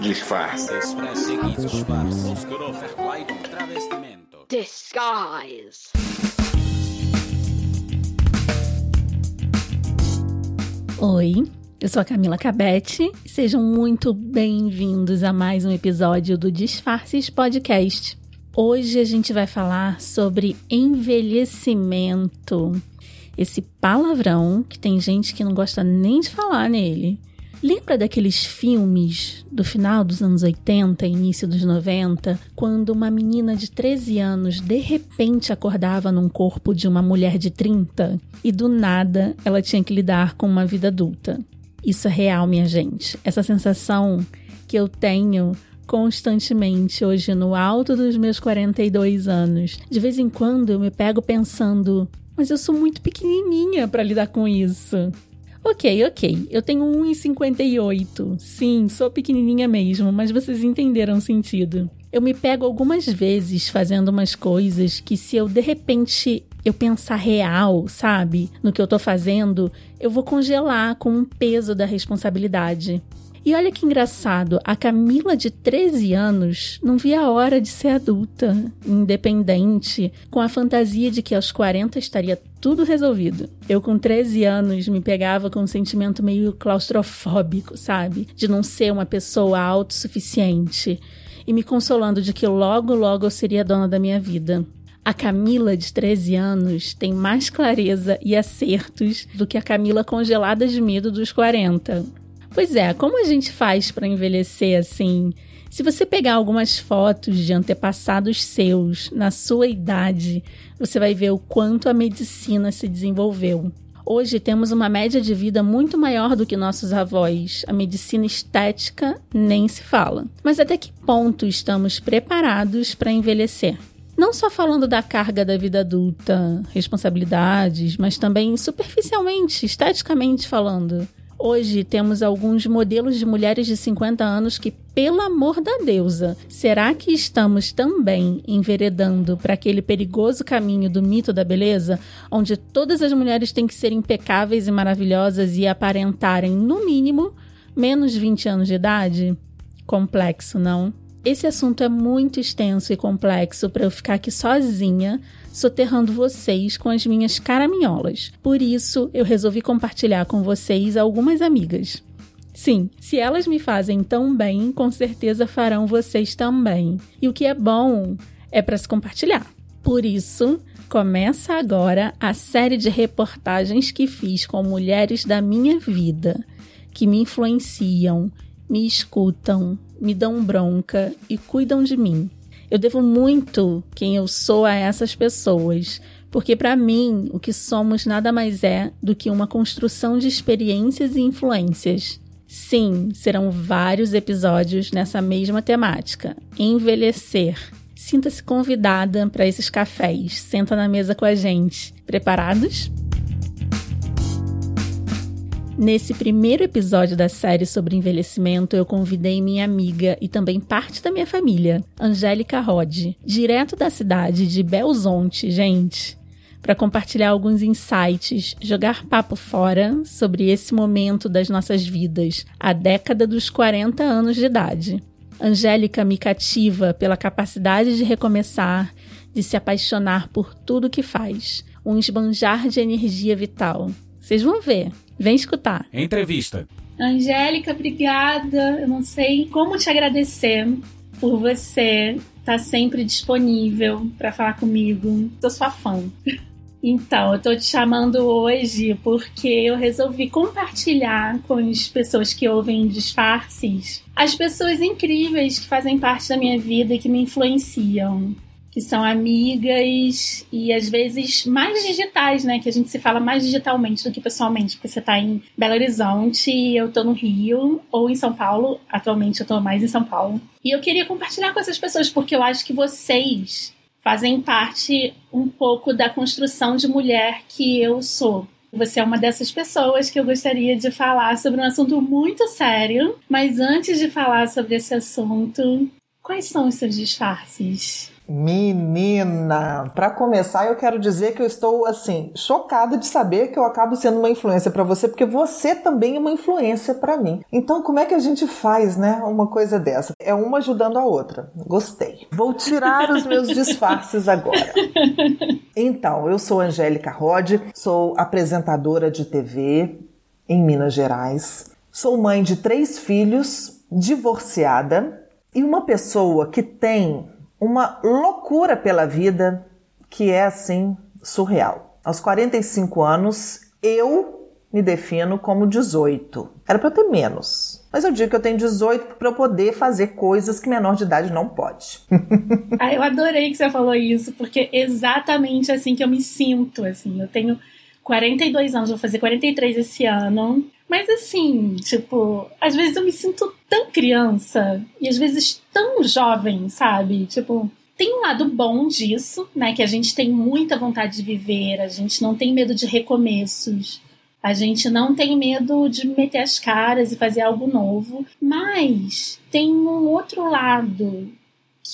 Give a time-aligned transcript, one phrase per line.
[0.00, 0.72] Disfarce.
[4.48, 5.90] Disguise.
[11.00, 11.50] Oi,
[11.80, 13.10] eu sou a Camila Cabete.
[13.26, 18.16] Sejam muito bem-vindos a mais um episódio do Disfarces Podcast.
[18.56, 22.80] Hoje a gente vai falar sobre envelhecimento.
[23.36, 27.18] Esse palavrão que tem gente que não gosta nem de falar nele.
[27.62, 33.68] Lembra daqueles filmes do final dos anos 80, início dos 90, quando uma menina de
[33.68, 39.34] 13 anos de repente acordava num corpo de uma mulher de 30 e do nada
[39.44, 41.40] ela tinha que lidar com uma vida adulta?
[41.84, 43.18] Isso é real, minha gente.
[43.24, 44.24] Essa sensação
[44.68, 45.52] que eu tenho
[45.86, 49.78] constantemente hoje no alto dos meus 42 anos.
[49.90, 52.06] De vez em quando eu me pego pensando,
[52.36, 55.10] mas eu sou muito pequenininha para lidar com isso.
[55.70, 56.48] Ok, ok.
[56.50, 58.38] Eu tenho 1,58.
[58.38, 61.90] Sim, sou pequenininha mesmo, mas vocês entenderam o sentido.
[62.10, 67.16] Eu me pego algumas vezes fazendo umas coisas que se eu de repente eu pensar
[67.16, 69.70] real, sabe, no que eu tô fazendo,
[70.00, 73.02] eu vou congelar com o peso da responsabilidade.
[73.44, 77.88] E olha que engraçado, a Camila de 13 anos não via a hora de ser
[77.88, 83.48] adulta, independente, com a fantasia de que aos 40 estaria tudo resolvido.
[83.68, 88.26] Eu, com 13 anos, me pegava com um sentimento meio claustrofóbico, sabe?
[88.34, 91.00] De não ser uma pessoa autossuficiente.
[91.46, 94.66] E me consolando de que logo, logo eu seria dona da minha vida.
[95.04, 100.68] A Camila de 13 anos tem mais clareza e acertos do que a Camila congelada
[100.68, 102.04] de medo dos 40.
[102.58, 105.32] Pois é, como a gente faz para envelhecer assim?
[105.70, 110.42] Se você pegar algumas fotos de antepassados seus na sua idade,
[110.76, 113.70] você vai ver o quanto a medicina se desenvolveu.
[114.04, 117.64] Hoje temos uma média de vida muito maior do que nossos avós.
[117.68, 120.26] A medicina estética nem se fala.
[120.42, 123.78] Mas até que ponto estamos preparados para envelhecer?
[124.16, 131.06] Não só falando da carga da vida adulta, responsabilidades, mas também superficialmente, esteticamente falando.
[131.40, 136.92] Hoje temos alguns modelos de mulheres de 50 anos que, pelo amor da deusa, será
[136.92, 143.12] que estamos também enveredando para aquele perigoso caminho do mito da beleza, onde todas as
[143.12, 147.32] mulheres têm que ser impecáveis e maravilhosas e aparentarem, no mínimo,
[147.74, 149.38] menos 20 anos de idade?
[149.86, 150.92] Complexo, não?
[151.24, 155.20] Esse assunto é muito extenso e complexo para eu ficar aqui sozinha,
[155.52, 158.32] soterrando vocês com as minhas caraminholas.
[158.42, 162.02] Por isso, eu resolvi compartilhar com vocês algumas amigas.
[162.54, 166.98] Sim, se elas me fazem tão bem, com certeza farão vocês também.
[167.20, 168.16] E o que é bom
[168.50, 169.46] é para se compartilhar.
[169.82, 176.44] Por isso, começa agora a série de reportagens que fiz com mulheres da minha vida,
[176.92, 178.30] que me influenciam,
[178.68, 182.30] me escutam, me dão bronca e cuidam de mim.
[182.70, 186.00] Eu devo muito quem eu sou a essas pessoas,
[186.30, 191.16] porque para mim o que somos nada mais é do que uma construção de experiências
[191.16, 192.20] e influências.
[192.46, 197.58] Sim, serão vários episódios nessa mesma temática: envelhecer.
[197.94, 200.40] Sinta-se convidada para esses cafés.
[200.40, 201.92] Senta na mesa com a gente.
[202.06, 202.90] Preparados?
[205.78, 211.12] Nesse primeiro episódio da série sobre envelhecimento, eu convidei minha amiga e também parte da
[211.12, 216.18] minha família, Angélica Rod, direto da cidade de Belzonte, gente,
[216.60, 223.24] para compartilhar alguns insights, jogar papo fora sobre esse momento das nossas vidas, a década
[223.24, 225.00] dos 40 anos de idade.
[225.40, 228.92] Angélica me cativa pela capacidade de recomeçar,
[229.32, 233.92] de se apaixonar por tudo que faz, um esbanjar de energia vital.
[234.18, 234.90] Vocês vão ver.
[235.18, 235.86] Vem escutar.
[235.92, 236.68] Entrevista.
[236.98, 238.80] Angélica, obrigada.
[238.80, 240.66] Eu não sei como te agradecer
[241.20, 245.30] por você estar sempre disponível para falar comigo.
[245.40, 246.02] Sou sua fã.
[246.82, 252.86] Então, eu tô te chamando hoje porque eu resolvi compartilhar com as pessoas que ouvem
[252.86, 258.34] disfarces as pessoas incríveis que fazem parte da minha vida e que me influenciam
[258.78, 262.60] que são amigas e às vezes mais digitais, né?
[262.60, 265.74] Que a gente se fala mais digitalmente do que pessoalmente, porque você tá em Belo
[265.74, 268.80] Horizonte e eu tô no Rio ou em São Paulo.
[268.88, 270.40] Atualmente eu tô mais em São Paulo.
[270.64, 275.48] E eu queria compartilhar com essas pessoas porque eu acho que vocês fazem parte um
[275.48, 278.46] pouco da construção de mulher que eu sou.
[278.72, 283.18] Você é uma dessas pessoas que eu gostaria de falar sobre um assunto muito sério,
[283.28, 285.90] mas antes de falar sobre esse assunto,
[286.22, 288.16] quais são os seus disfarces?
[288.28, 293.64] Menina, para começar, eu quero dizer que eu estou assim chocada de saber que eu
[293.64, 297.40] acabo sendo uma influência para você, porque você também é uma influência para mim.
[297.50, 300.12] Então, como é que a gente faz, né, uma coisa dessa?
[300.20, 301.50] É uma ajudando a outra.
[301.56, 302.26] Gostei.
[302.30, 304.74] Vou tirar os meus disfarces agora.
[305.74, 310.00] Então, eu sou Angélica Rod, sou apresentadora de TV
[310.46, 311.70] em Minas Gerais.
[311.90, 317.30] Sou mãe de três filhos, divorciada e uma pessoa que tem
[317.60, 319.66] uma loucura pela vida
[320.08, 321.98] que é assim surreal.
[322.04, 324.38] Aos 45 anos, eu
[324.72, 326.48] me defino como 18.
[326.66, 327.86] Era para eu ter menos.
[327.90, 331.04] Mas eu digo que eu tenho 18 para eu poder fazer coisas que menor de
[331.04, 332.00] idade não pode.
[332.78, 336.84] ah, eu adorei que você falou isso, porque é exatamente assim que eu me sinto,
[336.84, 337.20] assim.
[337.20, 337.58] Eu tenho
[338.02, 340.64] 42 anos, vou fazer 43 esse ano.
[340.88, 346.68] Mas assim, tipo, às vezes eu me sinto tão criança e às vezes tão jovem,
[346.68, 347.26] sabe?
[347.26, 349.74] Tipo, tem um lado bom disso, né?
[349.74, 354.00] Que a gente tem muita vontade de viver, a gente não tem medo de recomeços,
[354.42, 358.24] a gente não tem medo de meter as caras e fazer algo novo.
[358.40, 361.30] Mas tem um outro lado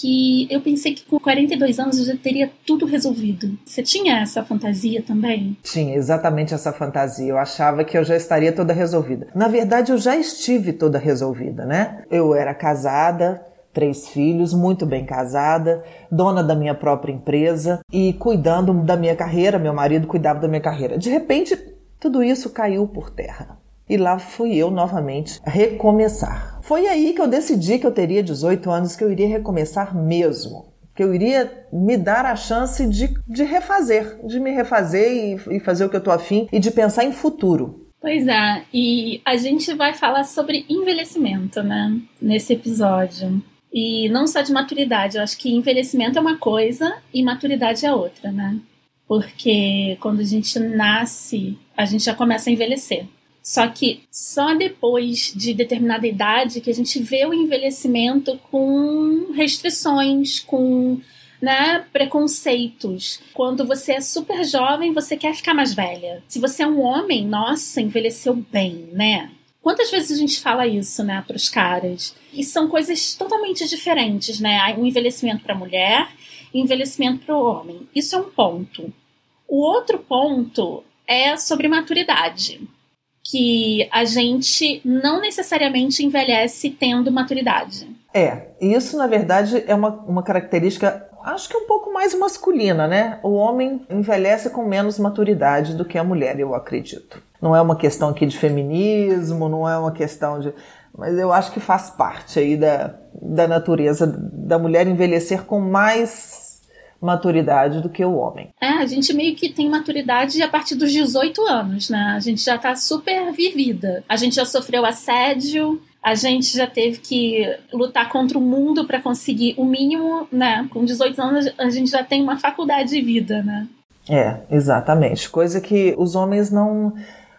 [0.01, 3.57] que eu pensei que com 42 anos eu já teria tudo resolvido.
[3.65, 5.57] Você tinha essa fantasia também?
[5.63, 7.29] Tinha exatamente essa fantasia.
[7.29, 9.29] Eu achava que eu já estaria toda resolvida.
[9.35, 12.05] Na verdade, eu já estive toda resolvida, né?
[12.11, 13.41] Eu era casada,
[13.73, 19.59] três filhos, muito bem casada, dona da minha própria empresa e cuidando da minha carreira.
[19.59, 20.99] Meu marido cuidava da minha carreira.
[20.99, 21.57] De repente,
[22.01, 23.59] tudo isso caiu por terra.
[23.89, 26.54] E lá fui eu novamente recomeçar.
[26.65, 30.73] Foi aí que eu decidi que eu teria 18 anos, que eu iria recomeçar mesmo.
[30.97, 35.61] Que eu iria me dar a chance de, de refazer, de me refazer e, e
[35.61, 37.91] fazer o que eu tô afim e de pensar em futuro.
[38.01, 42.01] Pois é, e a gente vai falar sobre envelhecimento, né?
[42.21, 43.43] Nesse episódio.
[43.71, 47.93] E não só de maturidade, eu acho que envelhecimento é uma coisa e maturidade é
[47.93, 48.57] outra, né?
[49.07, 53.07] Porque quando a gente nasce, a gente já começa a envelhecer.
[53.45, 60.41] Só que só depois de determinada idade que a gente vê o envelhecimento com restrições,
[60.41, 60.99] com
[61.43, 63.21] né, preconceitos.
[63.35, 66.25] Quando você é super jovem, você quer ficar mais velha.
[66.27, 69.31] Se você é um homem, nossa, envelheceu bem, né?
[69.61, 72.17] Quantas vezes a gente fala isso, né, para os caras?
[72.33, 74.75] E são coisas totalmente diferentes, né?
[74.79, 76.09] Um envelhecimento para mulher
[76.53, 77.87] e envelhecimento para o homem.
[77.95, 78.91] Isso é um ponto.
[79.47, 82.67] O outro ponto é sobre maturidade
[83.25, 87.89] que a gente não necessariamente envelhece tendo maturidade.
[88.13, 93.19] É, isso na verdade é uma, uma característica, acho que um pouco mais masculina, né?
[93.23, 97.21] O homem envelhece com menos maturidade do que a mulher, eu acredito.
[97.41, 100.53] Não é uma questão aqui de feminismo, não é uma questão de.
[100.97, 106.44] Mas eu acho que faz parte aí da, da natureza da mulher envelhecer com mais
[107.05, 108.49] maturidade do que o homem.
[108.61, 112.15] É, a gente meio que tem maturidade a partir dos 18 anos, né?
[112.17, 114.03] A gente já tá super vivida.
[114.09, 119.01] A gente já sofreu assédio, a gente já teve que lutar contra o mundo para
[119.01, 120.67] conseguir o mínimo, né?
[120.71, 123.69] Com 18 anos a gente já tem uma faculdade de vida, né?
[124.09, 125.29] É, exatamente.
[125.29, 126.95] Coisa que os homens não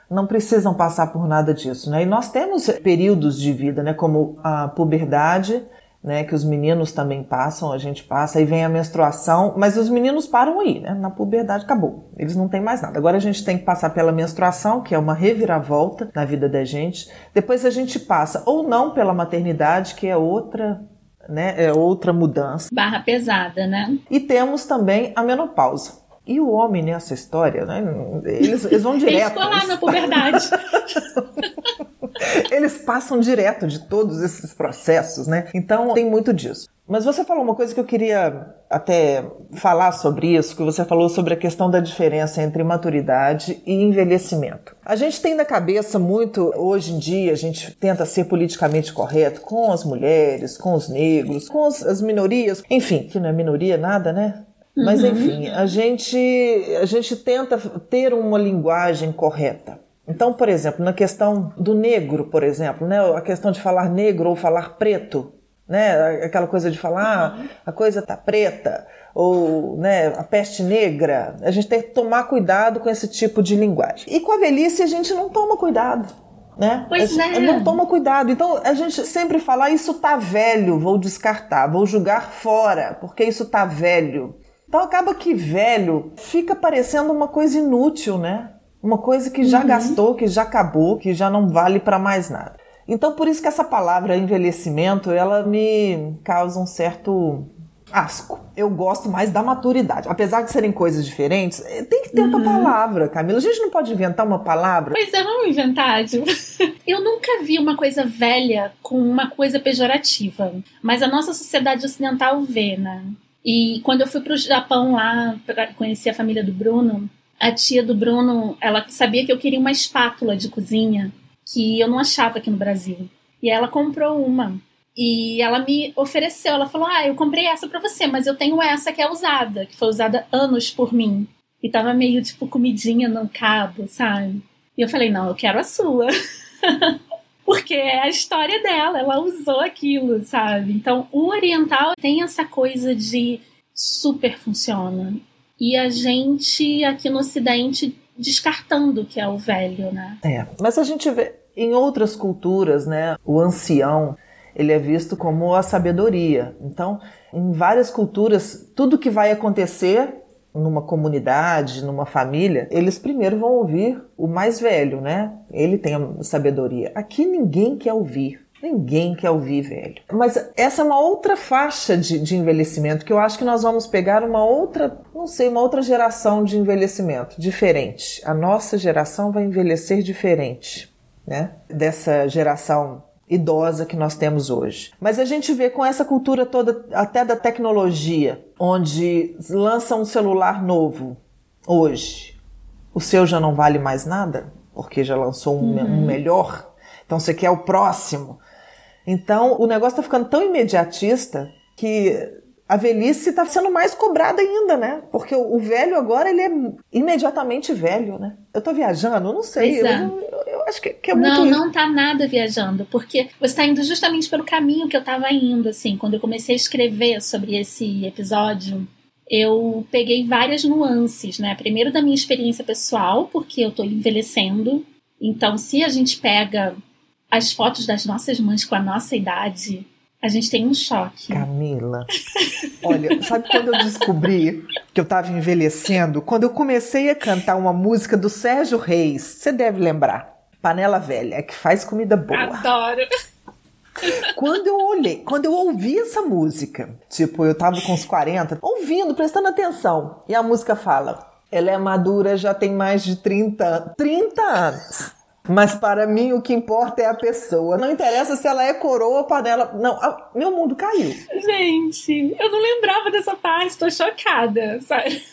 [0.07, 2.03] não precisam passar por nada disso, né?
[2.03, 5.63] E nós temos períodos de vida, né, como a puberdade,
[6.05, 9.89] né, que os meninos também passam, a gente passa, aí vem a menstruação, mas os
[9.89, 12.99] meninos param aí, né, na puberdade acabou, eles não têm mais nada.
[12.99, 16.63] Agora a gente tem que passar pela menstruação, que é uma reviravolta na vida da
[16.63, 20.79] gente, depois a gente passa ou não pela maternidade, que é outra
[21.27, 22.69] né, é outra mudança.
[22.71, 23.97] Barra pesada, né?
[24.11, 26.04] E temos também a menopausa.
[26.25, 27.83] E o homem nessa história, né?
[28.25, 29.15] Eles, eles vão direto.
[29.15, 30.49] Eles ficou lá na puberdade.
[32.51, 35.47] eles passam direto de todos esses processos, né?
[35.53, 36.67] Então tem muito disso.
[36.87, 41.09] Mas você falou uma coisa que eu queria até falar sobre isso, que você falou
[41.09, 44.75] sobre a questão da diferença entre maturidade e envelhecimento.
[44.85, 49.41] A gente tem na cabeça muito, hoje em dia, a gente tenta ser politicamente correto
[49.41, 54.13] com as mulheres, com os negros, com as minorias, enfim, que não é minoria nada,
[54.13, 54.44] né?
[54.75, 55.09] Mas uhum.
[55.09, 56.17] enfim, a gente,
[56.81, 57.57] a gente tenta
[57.89, 59.79] ter uma linguagem correta.
[60.07, 64.29] Então, por exemplo, na questão do negro, por exemplo, né, a questão de falar negro
[64.29, 65.33] ou falar preto,
[65.67, 67.45] né, aquela coisa de falar uhum.
[67.45, 72.25] ah, a coisa tá preta ou né, a peste negra, a gente tem que tomar
[72.25, 74.13] cuidado com esse tipo de linguagem.
[74.13, 76.13] E com a velhice a gente não toma cuidado.
[76.57, 76.85] Né?
[76.87, 77.39] Pois é.
[77.39, 78.31] Não toma cuidado.
[78.31, 83.25] Então a gente sempre fala: ah, isso tá velho, vou descartar, vou jogar fora, porque
[83.25, 84.35] isso tá velho.
[84.75, 88.49] Então acaba que velho fica parecendo uma coisa inútil, né?
[88.83, 89.67] Uma coisa que já uhum.
[89.67, 92.57] gastou, que já acabou, que já não vale para mais nada.
[92.85, 97.47] Então por isso que essa palavra envelhecimento, ela me causa um certo
[97.89, 98.37] Asco.
[98.57, 100.09] Eu gosto mais da maturidade.
[100.09, 102.33] Apesar de serem coisas diferentes, eh, tem que ter uhum.
[102.33, 103.37] outra palavra, Camila.
[103.37, 104.93] A gente não pode inventar uma palavra.
[104.93, 106.03] Pois é, vamos inventar.
[106.03, 106.25] Tipo.
[106.85, 110.51] Eu nunca vi uma coisa velha com uma coisa pejorativa.
[110.81, 113.05] Mas a nossa sociedade ocidental vê, né?
[113.45, 117.07] E quando eu fui pro Japão lá para conhecer a família do Bruno,
[117.39, 121.11] a tia do Bruno, ela sabia que eu queria uma espátula de cozinha
[121.45, 123.07] que eu não achava aqui no Brasil.
[123.43, 124.59] E ela comprou uma.
[124.97, 128.59] E ela me ofereceu, ela falou: Ah, eu comprei essa para você, mas eu tenho
[128.61, 131.27] essa que é usada, que foi usada anos por mim.
[131.61, 134.41] E tava meio tipo comidinha no cabo, sabe?
[134.75, 136.07] E eu falei: Não, eu quero a sua.
[137.45, 140.73] Porque é a história dela, ela usou aquilo, sabe?
[140.73, 143.39] Então, o oriental tem essa coisa de
[143.73, 145.13] super funciona.
[145.59, 150.17] E a gente aqui no ocidente descartando que é o velho, né?
[150.23, 154.17] É, mas a gente vê em outras culturas, né, o ancião,
[154.55, 156.55] ele é visto como a sabedoria.
[156.61, 156.99] Então,
[157.33, 160.24] em várias culturas, tudo que vai acontecer
[160.55, 165.33] numa comunidade, numa família, eles primeiro vão ouvir o mais velho, né?
[165.51, 166.91] Ele tem a sabedoria.
[166.95, 168.45] Aqui ninguém quer ouvir.
[168.63, 169.95] Ninguém quer ouvir velho.
[170.11, 173.85] Mas essa é uma outra faixa de, de, envelhecimento que eu acho que nós vamos
[173.85, 178.21] pegar uma outra, não sei, uma outra geração de envelhecimento diferente.
[178.25, 180.91] A nossa geração vai envelhecer diferente,
[181.27, 181.51] né?
[181.69, 184.91] Dessa geração idosa que nós temos hoje.
[184.99, 190.63] Mas a gente vê com essa cultura toda, até da tecnologia, onde lança um celular
[190.63, 191.17] novo
[191.67, 192.39] hoje,
[192.93, 196.03] o seu já não vale mais nada, porque já lançou um, uhum.
[196.03, 196.73] um melhor.
[197.05, 198.39] Então você quer o próximo.
[199.05, 202.17] Então o negócio está ficando tão imediatista que
[202.67, 205.03] a velhice está sendo mais cobrada ainda, né?
[205.11, 206.51] Porque o, velho agora ele é
[206.91, 208.37] imediatamente velho, né?
[208.51, 209.85] Eu estou viajando, não sei.
[209.85, 210.03] É.
[210.03, 211.27] Eu, eu, acho que, que, é muito.
[211.27, 215.31] Não, não tá nada viajando, porque você está indo justamente pelo caminho que eu estava
[215.31, 218.87] indo, assim, quando eu comecei a escrever sobre esse episódio.
[219.27, 221.55] Eu peguei várias nuances, né?
[221.55, 224.85] Primeiro da minha experiência pessoal, porque eu estou envelhecendo.
[225.19, 226.75] Então, se a gente pega
[227.29, 229.85] as fotos das nossas mães com a nossa idade,
[230.21, 231.33] a gente tem um choque.
[231.33, 232.05] Camila,
[232.83, 236.21] olha, sabe quando eu descobri que eu estava envelhecendo?
[236.21, 240.34] Quando eu comecei a cantar uma música do Sérgio Reis, você deve lembrar.
[240.65, 242.57] Panela Velha, que faz comida boa.
[242.57, 243.07] Adoro.
[244.35, 249.13] Quando eu olhei, quando eu ouvi essa música, tipo, eu tava com uns 40, ouvindo,
[249.13, 254.41] prestando atenção, e a música fala: ela é madura, já tem mais de 30, 30
[254.41, 255.11] anos.
[255.47, 257.77] Mas para mim o que importa é a pessoa.
[257.77, 259.71] Não interessa se ela é coroa ou panela.
[259.75, 261.11] Não, a, meu mundo caiu.
[261.41, 265.23] Gente, eu não lembrava dessa parte, tô chocada, sabe?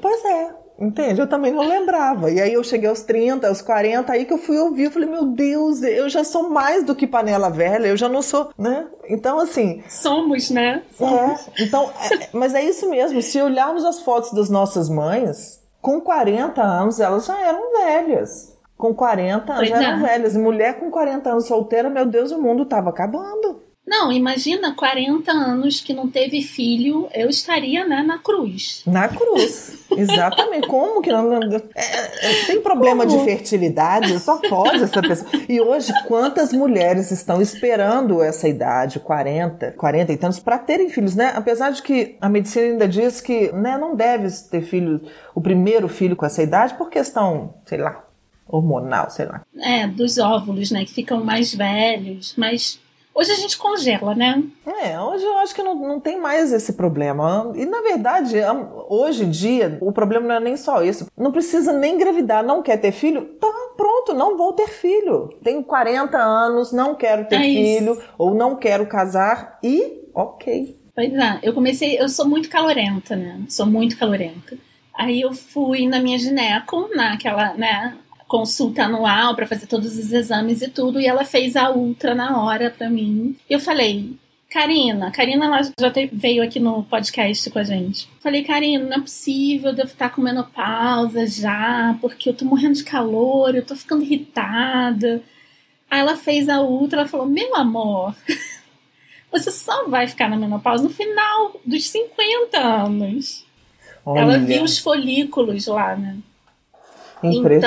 [0.00, 0.54] Pois é.
[0.80, 1.20] Entende?
[1.20, 2.30] Eu também não lembrava.
[2.30, 5.08] E aí eu cheguei aos 30, aos 40, aí que eu fui ouvir, eu falei,
[5.08, 8.88] meu Deus, eu já sou mais do que panela velha, eu já não sou, né?
[9.08, 9.82] Então, assim.
[9.88, 10.82] Somos, né?
[10.90, 11.48] Somos.
[11.48, 11.64] É.
[11.64, 13.20] Então, é, mas é isso mesmo.
[13.20, 18.94] Se olharmos as fotos das nossas mães, com 40 anos, elas já eram velhas com
[18.94, 20.08] 40 anos, já eram é.
[20.08, 20.36] velhas.
[20.36, 23.62] Mulher com 40 anos solteira, meu Deus, o mundo estava acabando.
[23.90, 28.84] Não, imagina 40 anos que não teve filho, eu estaria né, na cruz.
[28.86, 30.68] Na cruz, exatamente.
[30.68, 31.42] Como que não.
[31.42, 33.18] É, é, tem problema Como?
[33.18, 35.28] de fertilidade, só pode essa pessoa.
[35.48, 41.16] E hoje, quantas mulheres estão esperando essa idade, 40, 40 e tantos, para terem filhos,
[41.16, 41.32] né?
[41.34, 45.00] Apesar de que a medicina ainda diz que né, não deve ter filho,
[45.34, 48.04] o primeiro filho com essa idade, por questão, sei lá,
[48.46, 49.42] hormonal, sei lá.
[49.60, 50.84] É, dos óvulos, né?
[50.84, 52.79] Que ficam mais velhos, mas
[53.14, 54.42] Hoje a gente congela, né?
[54.82, 57.52] É, hoje eu acho que não, não tem mais esse problema.
[57.54, 58.36] E na verdade,
[58.88, 61.06] hoje em dia, o problema não é nem só isso.
[61.16, 63.24] Não precisa nem engravidar, não quer ter filho?
[63.40, 65.28] Tá, pronto, não vou ter filho.
[65.42, 68.02] Tenho 40 anos, não quero ter é filho, isso.
[68.16, 70.78] ou não quero casar, e ok.
[70.94, 73.40] Pois é, eu comecei, eu sou muito calorenta, né?
[73.48, 74.56] Sou muito calorenta.
[74.94, 77.96] Aí eu fui na minha gineco, naquela, né?
[78.30, 82.40] Consulta anual para fazer todos os exames e tudo, e ela fez a ultra na
[82.40, 83.36] hora para mim.
[83.50, 84.16] Eu falei,
[84.48, 88.08] Karina, Karina ela já veio aqui no podcast com a gente.
[88.20, 92.74] Falei, Karina, não é possível, eu devo estar com menopausa já, porque eu tô morrendo
[92.74, 95.20] de calor, eu tô ficando irritada.
[95.90, 98.14] Aí ela fez a ultra, ela falou, meu amor,
[99.32, 103.44] você só vai ficar na menopausa no final dos 50 anos.
[104.06, 104.20] Olha.
[104.20, 106.16] Ela viu os folículos lá, né?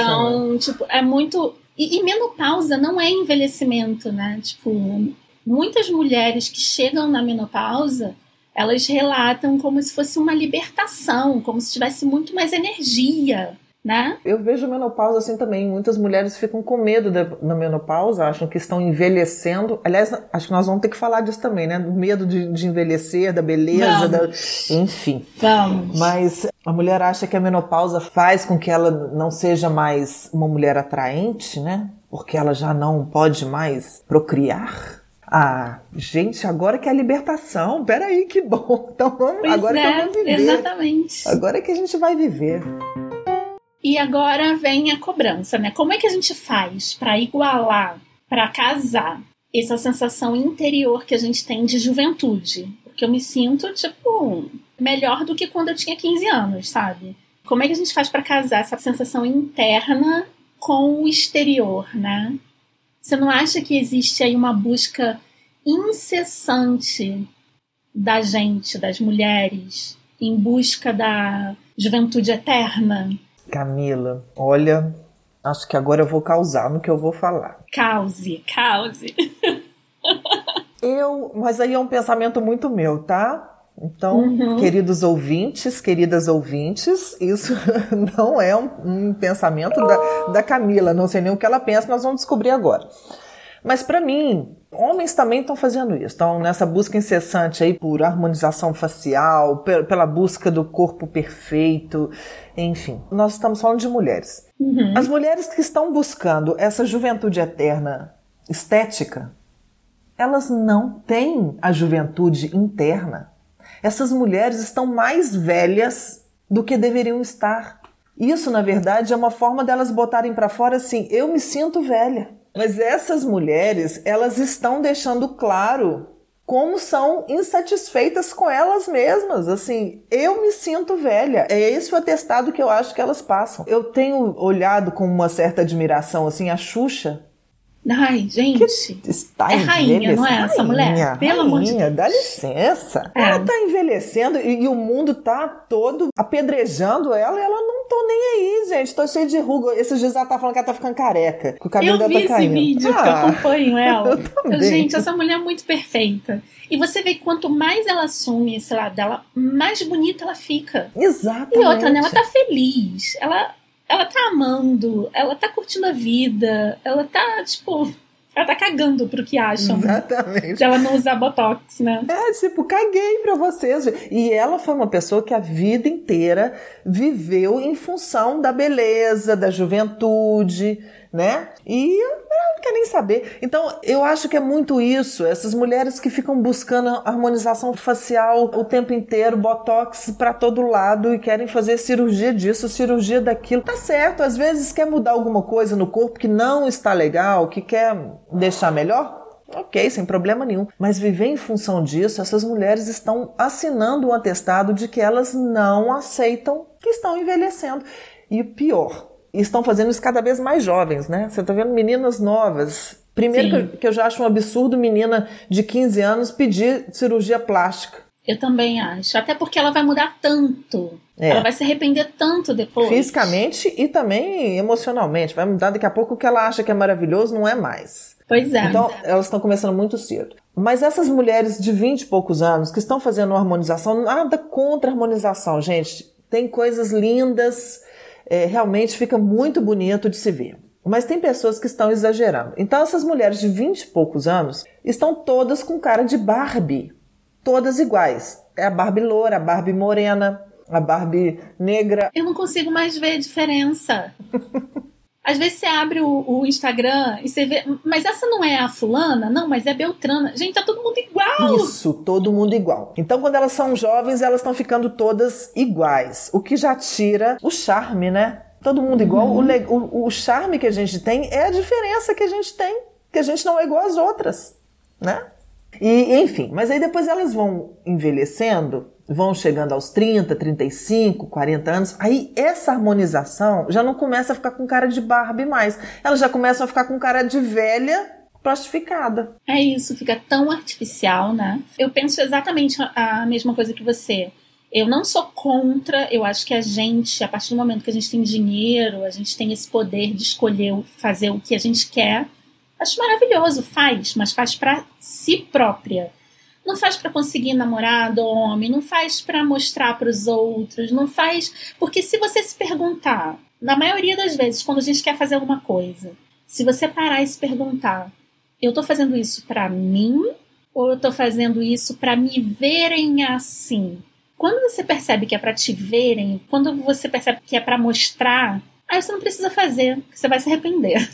[0.02, 1.54] Então, tipo, é muito.
[1.78, 4.40] E, e menopausa não é envelhecimento, né?
[4.42, 5.14] Tipo,
[5.46, 8.16] muitas mulheres que chegam na menopausa,
[8.54, 13.58] elas relatam como se fosse uma libertação, como se tivesse muito mais energia.
[13.84, 14.18] Né?
[14.24, 15.68] Eu vejo a menopausa assim também.
[15.70, 19.80] Muitas mulheres ficam com medo da, da menopausa, acham que estão envelhecendo.
[19.84, 21.78] Aliás, acho que nós vamos ter que falar disso também, né?
[21.80, 24.30] Do medo de, de envelhecer, da beleza, da...
[24.70, 25.26] enfim.
[25.38, 26.00] Vamos.
[26.00, 30.48] Mas a mulher acha que a menopausa faz com que ela não seja mais uma
[30.48, 31.90] mulher atraente, né?
[32.10, 35.02] Porque ela já não pode mais procriar.
[35.36, 37.84] Ah, gente, agora que é a libertação.
[37.84, 38.92] Peraí, que bom.
[38.94, 40.40] Então vamos, pois agora é, que vou viver.
[40.40, 41.28] Exatamente.
[41.28, 42.62] Agora é que a gente vai viver.
[43.84, 45.70] E agora vem a cobrança, né?
[45.72, 48.00] Como é que a gente faz para igualar,
[48.30, 49.22] para casar
[49.54, 52.70] essa sensação interior que a gente tem de juventude?
[52.84, 54.50] Porque eu me sinto, tipo,
[54.80, 57.16] melhor do que quando eu tinha 15 anos, sabe?
[57.46, 60.26] Como é que a gente faz para casar essa sensação interna
[60.58, 62.38] com o exterior, né?
[63.02, 65.20] Você não acha que existe aí uma busca
[65.66, 67.28] incessante
[67.94, 73.10] da gente, das mulheres, em busca da juventude eterna?
[73.54, 74.96] Camila, olha,
[75.44, 77.60] acho que agora eu vou causar no que eu vou falar.
[77.72, 79.16] Cause, cause.
[80.82, 83.52] eu, mas aí é um pensamento muito meu, tá?
[83.80, 84.58] Então, uhum.
[84.58, 87.54] queridos ouvintes, queridas ouvintes, isso
[88.18, 91.88] não é um, um pensamento da, da Camila, não sei nem o que ela pensa,
[91.88, 92.90] nós vamos descobrir agora.
[93.64, 98.74] Mas para mim, homens também estão fazendo isso, estão nessa busca incessante aí por harmonização
[98.74, 102.12] facial, pela busca do corpo perfeito,
[102.58, 103.02] enfim.
[103.10, 104.48] Nós estamos falando de mulheres.
[104.60, 104.94] Uhum.
[104.98, 108.14] As mulheres que estão buscando essa juventude eterna
[108.50, 109.32] estética,
[110.18, 113.32] elas não têm a juventude interna.
[113.82, 117.82] Essas mulheres estão mais velhas do que deveriam estar.
[118.18, 122.43] Isso, na verdade, é uma forma delas botarem para fora assim: eu me sinto velha.
[122.56, 126.08] Mas essas mulheres, elas estão deixando claro
[126.46, 129.48] como são insatisfeitas com elas mesmas.
[129.48, 131.48] Assim, eu me sinto velha.
[131.50, 133.66] É esse o atestado que eu acho que elas passam.
[133.68, 137.26] Eu tenho olhado com uma certa admiração, assim, a Xuxa,
[137.90, 138.64] Ai, gente.
[138.64, 141.18] está é rainha, não é essa mulher?
[141.18, 141.94] Pelo amor de Deus.
[141.94, 143.12] Dá licença.
[143.14, 143.22] É.
[143.22, 148.08] Ela tá envelhecendo e, e, o mundo tá todo apedrejando ela e ela não tô
[148.08, 148.96] nem aí, gente.
[148.96, 149.74] Tô cheia de ruga.
[149.76, 151.54] Esses dias ela tá falando que ela tá ficando careca.
[151.54, 152.56] Que o cabelo eu dela vi tá caindo.
[152.56, 154.10] esse vídeo, ah, que eu acompanho ela.
[154.12, 154.64] Eu também.
[154.64, 156.42] Gente, essa mulher é muito perfeita.
[156.72, 160.90] E você vê que quanto mais ela assume esse lado dela, mais bonita ela fica.
[160.96, 161.58] Exatamente.
[161.58, 162.00] E outra, né?
[162.00, 163.16] Ela tá feliz.
[163.20, 163.54] Ela
[163.88, 167.94] ela tá amando, ela tá curtindo a vida, ela tá, tipo,
[168.36, 169.78] ela tá cagando pro que acham.
[169.78, 170.56] Exatamente.
[170.56, 172.04] De ela não usar botox, né?
[172.08, 173.86] É, tipo, caguei pra vocês.
[174.12, 176.54] E ela foi uma pessoa que a vida inteira
[176.86, 181.50] viveu em função da beleza, da juventude, né?
[181.66, 183.38] E não quer nem saber.
[183.40, 185.24] Então, eu acho que é muito isso.
[185.24, 191.20] Essas mulheres que ficam buscando harmonização facial o tempo inteiro, botox para todo lado e
[191.20, 193.62] querem fazer cirurgia disso, cirurgia daquilo.
[193.62, 197.62] Tá certo, às vezes quer mudar alguma coisa no corpo que não está legal, que
[197.62, 197.96] quer
[198.32, 199.22] deixar melhor.
[199.56, 200.66] Ok, sem problema nenhum.
[200.80, 205.94] Mas viver em função disso, essas mulheres estão assinando um atestado de que elas não
[205.94, 207.86] aceitam que estão envelhecendo.
[208.32, 211.28] E pior, e estão fazendo isso cada vez mais jovens, né?
[211.30, 213.02] Você está vendo meninas novas.
[213.16, 217.40] Primeiro que eu, que eu, já acho um absurdo menina de 15 anos pedir cirurgia
[217.40, 218.00] plástica.
[218.26, 219.18] Eu também acho.
[219.18, 221.00] Até porque ela vai mudar tanto.
[221.18, 221.30] É.
[221.30, 222.88] Ela vai se arrepender tanto depois.
[222.88, 225.36] Fisicamente e também emocionalmente.
[225.36, 228.16] Vai mudar daqui a pouco o que ela acha que é maravilhoso não é mais.
[228.28, 228.66] Pois é.
[228.66, 230.36] Então, elas estão começando muito cedo.
[230.56, 234.94] Mas essas mulheres de 20 e poucos anos que estão fazendo harmonização, nada contra a
[234.94, 236.12] harmonização, gente.
[236.30, 237.82] Tem coisas lindas
[238.26, 240.58] é, realmente fica muito bonito de se ver.
[240.86, 242.54] Mas tem pessoas que estão exagerando.
[242.58, 246.92] Então, essas mulheres de 20 e poucos anos estão todas com cara de Barbie.
[247.44, 248.42] Todas iguais.
[248.56, 252.10] É a Barbie loura, a Barbie morena, a Barbie negra.
[252.14, 254.14] Eu não consigo mais ver a diferença.
[255.24, 258.68] Às vezes você abre o, o, Instagram e você vê, mas essa não é a
[258.68, 259.30] fulana?
[259.30, 260.36] Não, mas é Beltrana.
[260.36, 261.56] Gente, tá todo mundo igual.
[261.56, 262.94] Isso, todo mundo igual.
[262.98, 266.30] Então, quando elas são jovens, elas estão ficando todas iguais.
[266.34, 268.42] O que já tira o charme, né?
[268.62, 269.28] Todo mundo igual.
[269.28, 269.48] Uhum.
[269.70, 272.82] O, o, o charme que a gente tem é a diferença que a gente tem.
[273.10, 274.58] Que a gente não é igual às outras,
[275.00, 275.26] né?
[275.80, 281.96] E, enfim, mas aí depois elas vão envelhecendo vão chegando aos 30, 35, 40 anos,
[282.00, 285.78] aí essa harmonização já não começa a ficar com cara de Barbie mais.
[286.04, 288.12] Elas já começam a ficar com cara de velha
[288.42, 289.36] plastificada.
[289.48, 291.62] É isso, fica tão artificial, né?
[291.78, 294.32] Eu penso exatamente a mesma coisa que você.
[294.72, 297.94] Eu não sou contra, eu acho que a gente, a partir do momento que a
[297.94, 301.90] gente tem dinheiro, a gente tem esse poder de escolher fazer o que a gente
[301.90, 302.28] quer,
[302.80, 306.12] acho maravilhoso, faz, mas faz para si própria
[306.66, 311.74] não faz para conseguir namorado, homem, não faz para mostrar para os outros, não faz.
[311.78, 315.60] Porque se você se perguntar na maioria das vezes, quando a gente quer fazer alguma
[315.60, 316.12] coisa,
[316.46, 318.12] se você parar e se perguntar,
[318.62, 320.20] eu estou fazendo isso para mim
[320.74, 324.02] ou eu estou fazendo isso para me verem assim?
[324.38, 328.62] Quando você percebe que é para te verem, quando você percebe que é para mostrar,
[328.90, 331.10] aí você não precisa fazer, você vai se arrepender.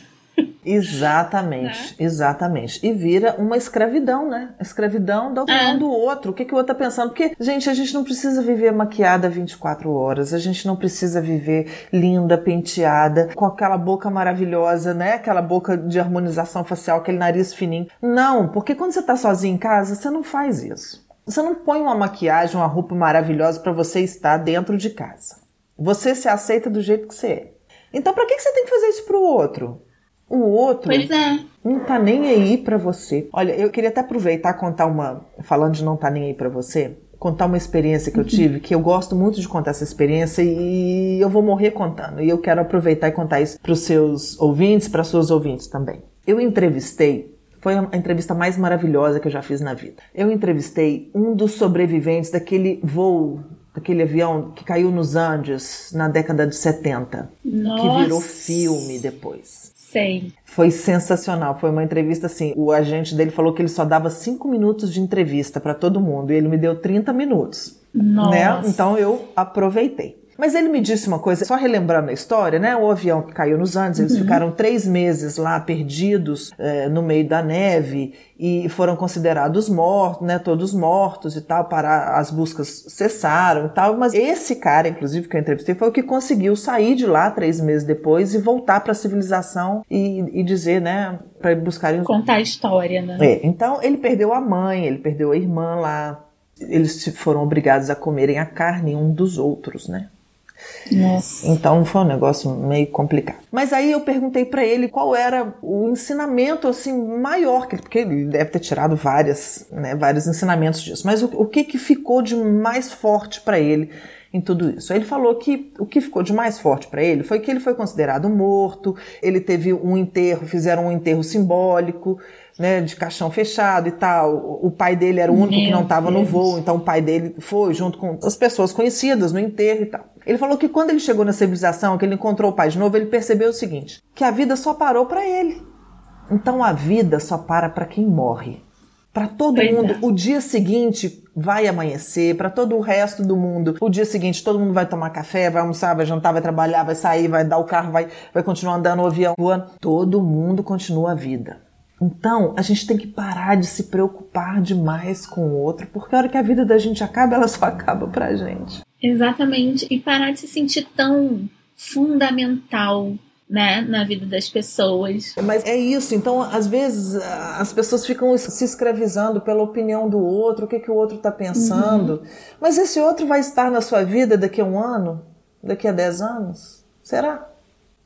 [0.66, 1.96] Exatamente, né?
[2.00, 2.86] exatamente.
[2.86, 4.50] E vira uma escravidão, né?
[4.60, 5.78] A escravidão da opinião é.
[5.78, 6.32] do outro.
[6.32, 7.10] O que, que o outro tá pensando?
[7.10, 11.88] Porque, gente, a gente não precisa viver maquiada 24 horas, a gente não precisa viver
[11.92, 15.14] linda, penteada, com aquela boca maravilhosa, né?
[15.14, 17.88] Aquela boca de harmonização facial, aquele nariz fininho.
[18.02, 21.08] Não, porque quando você tá sozinho em casa, você não faz isso.
[21.26, 25.38] Você não põe uma maquiagem, uma roupa maravilhosa para você estar dentro de casa.
[25.78, 27.52] Você se aceita do jeito que você é.
[27.94, 29.82] Então, para que, que você tem que fazer isso pro outro?
[30.30, 31.40] O outro pois é.
[31.64, 33.28] não tá nem aí para você.
[33.34, 36.98] Olha, eu queria até aproveitar contar uma, falando de não tá nem aí para você,
[37.18, 38.30] contar uma experiência que eu uhum.
[38.30, 42.22] tive, que eu gosto muito de contar essa experiência e eu vou morrer contando.
[42.22, 46.02] E eu quero aproveitar e contar isso para os seus ouvintes, para suas ouvintes também.
[46.26, 50.02] Eu entrevistei foi a entrevista mais maravilhosa que eu já fiz na vida.
[50.16, 53.42] Eu entrevistei um dos sobreviventes daquele voo,
[53.76, 57.82] daquele avião que caiu nos Andes na década de 70, Nossa.
[57.82, 59.69] que virou filme depois.
[59.92, 60.32] Sei.
[60.44, 61.58] Foi sensacional.
[61.60, 62.54] Foi uma entrevista assim.
[62.56, 66.32] O agente dele falou que ele só dava cinco minutos de entrevista para todo mundo
[66.32, 67.80] e ele me deu 30 minutos.
[67.94, 68.04] Né?
[68.04, 68.30] Nossa.
[68.30, 68.62] Né?
[68.66, 70.19] Então eu aproveitei.
[70.40, 72.74] Mas ele me disse uma coisa, só relembrando a história, né?
[72.74, 74.22] O avião que caiu nos Andes, eles uhum.
[74.22, 80.40] ficaram três meses lá perdidos é, no meio da neve e foram considerados mortos, né?
[80.40, 83.98] Todos mortos e tal, para as buscas cessaram e tal.
[83.98, 87.60] Mas esse cara, inclusive, que eu entrevistei, foi o que conseguiu sair de lá três
[87.60, 91.20] meses depois e voltar para a civilização e, e dizer, né?
[91.42, 92.02] Para buscarem.
[92.02, 93.18] Contar a história, né?
[93.20, 96.26] É, então ele perdeu a mãe, ele perdeu a irmã lá.
[96.62, 100.08] Eles foram obrigados a comerem a carne um dos outros, né?
[100.92, 101.48] Nossa.
[101.48, 103.40] Então foi um negócio meio complicado.
[103.52, 108.52] Mas aí eu perguntei para ele qual era o ensinamento assim maior, porque ele deve
[108.52, 111.04] ter tirado várias, né, vários ensinamentos disso.
[111.06, 113.90] Mas o, o que que ficou de mais forte para ele
[114.32, 114.94] em tudo isso.
[114.94, 117.74] Ele falou que o que ficou de mais forte para ele foi que ele foi
[117.74, 122.20] considerado morto, ele teve um enterro, fizeram um enterro simbólico,
[122.60, 124.60] né, de caixão fechado e tal.
[124.62, 127.02] O pai dele era o único Meu que não estava no voo, então o pai
[127.02, 130.06] dele foi junto com as pessoas conhecidas no enterro e tal.
[130.26, 132.98] Ele falou que quando ele chegou na civilização, que ele encontrou o pai de novo,
[132.98, 135.66] ele percebeu o seguinte: que a vida só parou para ele.
[136.30, 138.62] Então a vida só para para quem morre.
[139.12, 139.98] Para todo pois mundo, é.
[140.02, 144.60] o dia seguinte vai amanhecer, para todo o resto do mundo, o dia seguinte todo
[144.60, 147.64] mundo vai tomar café, vai almoçar, vai jantar, vai trabalhar, vai sair, vai dar o
[147.64, 149.72] carro, vai, vai continuar andando no avião, voando.
[149.80, 151.69] Todo mundo continua a vida.
[152.02, 156.20] Então, a gente tem que parar de se preocupar demais com o outro, porque a
[156.20, 158.82] hora que a vida da gente acaba, ela só acaba pra gente.
[159.02, 159.86] Exatamente.
[159.90, 163.14] E parar de se sentir tão fundamental
[163.50, 165.34] né, na vida das pessoas.
[165.42, 167.16] Mas é isso, então às vezes
[167.58, 171.32] as pessoas ficam se escravizando pela opinião do outro, o que, que o outro está
[171.32, 172.14] pensando.
[172.14, 172.24] Uhum.
[172.62, 175.26] Mas esse outro vai estar na sua vida daqui a um ano?
[175.64, 176.86] Daqui a dez anos?
[177.02, 177.50] Será?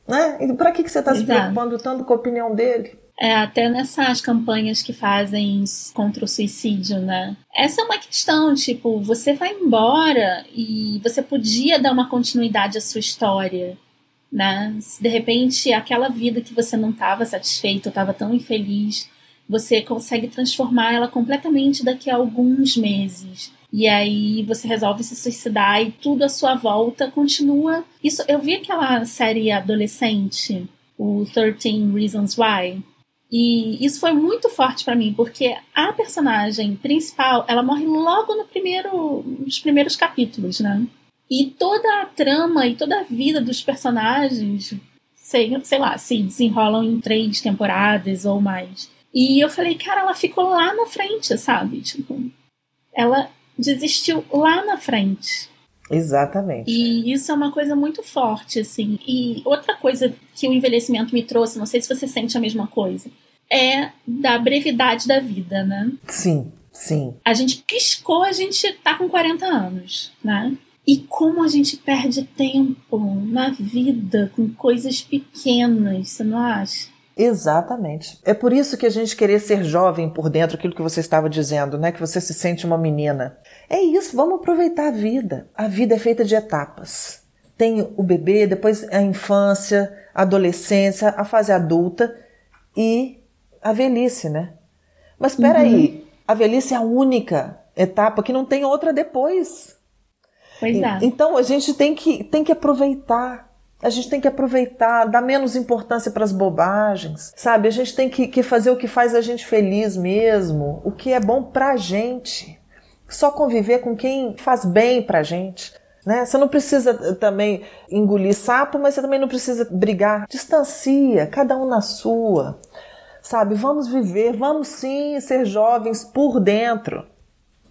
[0.08, 0.38] Né?
[0.40, 2.98] E para que, que você está se preocupando tanto com a opinião dele?
[3.18, 7.36] É, até nessas campanhas que fazem contra o suicídio, né?
[7.54, 12.80] Essa é uma questão, tipo, você vai embora e você podia dar uma continuidade à
[12.80, 13.78] sua história,
[14.32, 14.76] né?
[14.80, 19.08] Se de repente aquela vida que você não estava satisfeito, estava tão infeliz,
[19.48, 23.52] você consegue transformar ela completamente daqui a alguns meses.
[23.72, 27.84] E aí você resolve se suicidar e tudo à sua volta continua.
[28.02, 32.82] Isso, eu vi aquela série adolescente, o 13 Reasons Why.
[33.36, 38.44] E isso foi muito forte para mim, porque a personagem principal, ela morre logo no
[38.44, 40.86] primeiro, nos primeiros capítulos, né?
[41.28, 44.72] E toda a trama e toda a vida dos personagens,
[45.12, 48.88] sei, sei lá, se desenrolam em três temporadas ou mais.
[49.12, 51.80] E eu falei, cara, ela ficou lá na frente, sabe?
[51.80, 52.16] Tipo,
[52.94, 55.50] ela desistiu lá na frente.
[55.90, 56.70] Exatamente.
[56.70, 58.96] E isso é uma coisa muito forte, assim.
[59.04, 62.68] E outra coisa que o envelhecimento me trouxe, não sei se você sente a mesma
[62.68, 63.10] coisa,
[63.50, 65.92] é da brevidade da vida, né?
[66.06, 67.14] Sim, sim.
[67.24, 70.56] A gente piscou, a gente tá com 40 anos, né?
[70.86, 76.88] E como a gente perde tempo na vida com coisas pequenas, você não acha?
[77.16, 78.18] Exatamente.
[78.24, 81.30] É por isso que a gente querer ser jovem por dentro, aquilo que você estava
[81.30, 81.92] dizendo, né?
[81.92, 83.38] Que você se sente uma menina.
[83.70, 85.48] É isso, vamos aproveitar a vida.
[85.54, 87.22] A vida é feita de etapas.
[87.56, 92.14] Tem o bebê, depois a infância, a adolescência, a fase adulta
[92.76, 93.20] e
[93.64, 94.52] a velhice, né?
[95.18, 95.64] Mas espera uhum.
[95.64, 99.76] aí, a velhice é a única etapa que não tem outra depois.
[100.60, 100.98] Pois é.
[101.02, 103.50] Então a gente tem que, tem que aproveitar
[103.82, 107.68] A gente tem que aproveitar, dar menos importância para as bobagens, sabe?
[107.68, 111.12] A gente tem que, que fazer o que faz a gente feliz mesmo, o que
[111.12, 112.58] é bom pra gente.
[113.08, 115.72] Só conviver com quem faz bem pra gente.
[116.06, 116.24] Né?
[116.24, 120.26] Você não precisa também engolir sapo, mas você também não precisa brigar.
[120.28, 122.58] Distancia, cada um na sua.
[123.24, 123.54] Sabe?
[123.54, 127.06] Vamos viver, vamos sim ser jovens por dentro.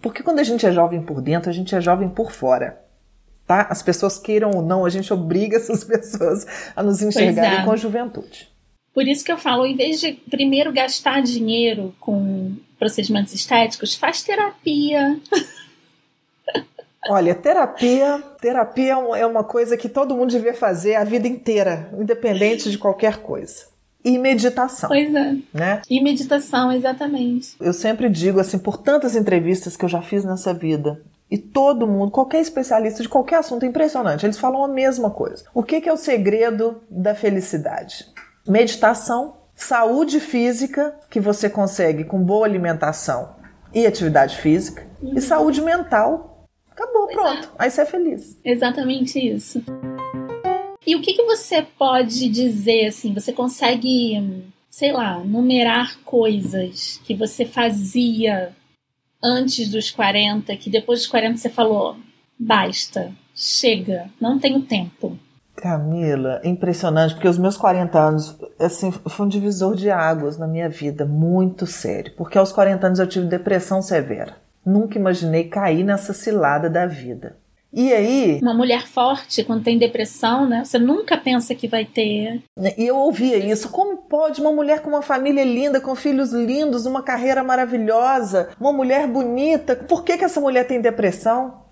[0.02, 2.82] Porque quando a gente é jovem por dentro, a gente é jovem por fora.
[3.46, 3.68] Tá?
[3.70, 7.64] As pessoas queiram ou não, a gente obriga essas pessoas a nos enxergarem é.
[7.64, 8.52] com juventude.
[8.92, 14.24] Por isso que eu falo, em vez de primeiro gastar dinheiro com procedimentos estéticos, faz
[14.24, 15.20] terapia.
[17.08, 21.88] Olha, terapia, terapia é, é uma coisa que todo mundo devia fazer a vida inteira,
[21.96, 23.72] independente de qualquer coisa.
[24.04, 24.88] E meditação.
[24.88, 25.36] Pois é.
[25.52, 25.80] Né?
[25.88, 27.56] E meditação, exatamente.
[27.58, 31.86] Eu sempre digo assim, por tantas entrevistas que eu já fiz nessa vida, e todo
[31.86, 35.44] mundo, qualquer especialista de qualquer assunto, é impressionante, eles falam a mesma coisa.
[35.54, 38.06] O que, que é o segredo da felicidade?
[38.46, 43.36] Meditação, saúde física, que você consegue com boa alimentação
[43.72, 45.14] e atividade física, uhum.
[45.16, 46.34] e saúde mental,
[46.74, 47.46] Acabou, pois pronto.
[47.46, 47.64] É.
[47.64, 48.38] Aí você é feliz.
[48.44, 49.62] Exatamente isso.
[50.86, 57.14] E o que, que você pode dizer, assim, você consegue, sei lá, numerar coisas que
[57.14, 58.52] você fazia
[59.22, 61.96] antes dos 40, que depois dos 40 você falou,
[62.38, 65.18] basta, chega, não tenho tempo.
[65.56, 70.68] Camila, impressionante, porque os meus 40 anos, assim, foi um divisor de águas na minha
[70.68, 72.12] vida, muito sério.
[72.16, 74.36] Porque aos 40 anos eu tive depressão severa.
[74.66, 77.36] Nunca imaginei cair nessa cilada da vida.
[77.74, 78.38] E aí.
[78.40, 80.64] Uma mulher forte, quando tem depressão, né?
[80.64, 82.40] Você nunca pensa que vai ter.
[82.78, 83.68] E eu ouvia isso.
[83.68, 88.72] Como pode uma mulher com uma família linda, com filhos lindos, uma carreira maravilhosa, uma
[88.72, 91.64] mulher bonita, por que, que essa mulher tem depressão?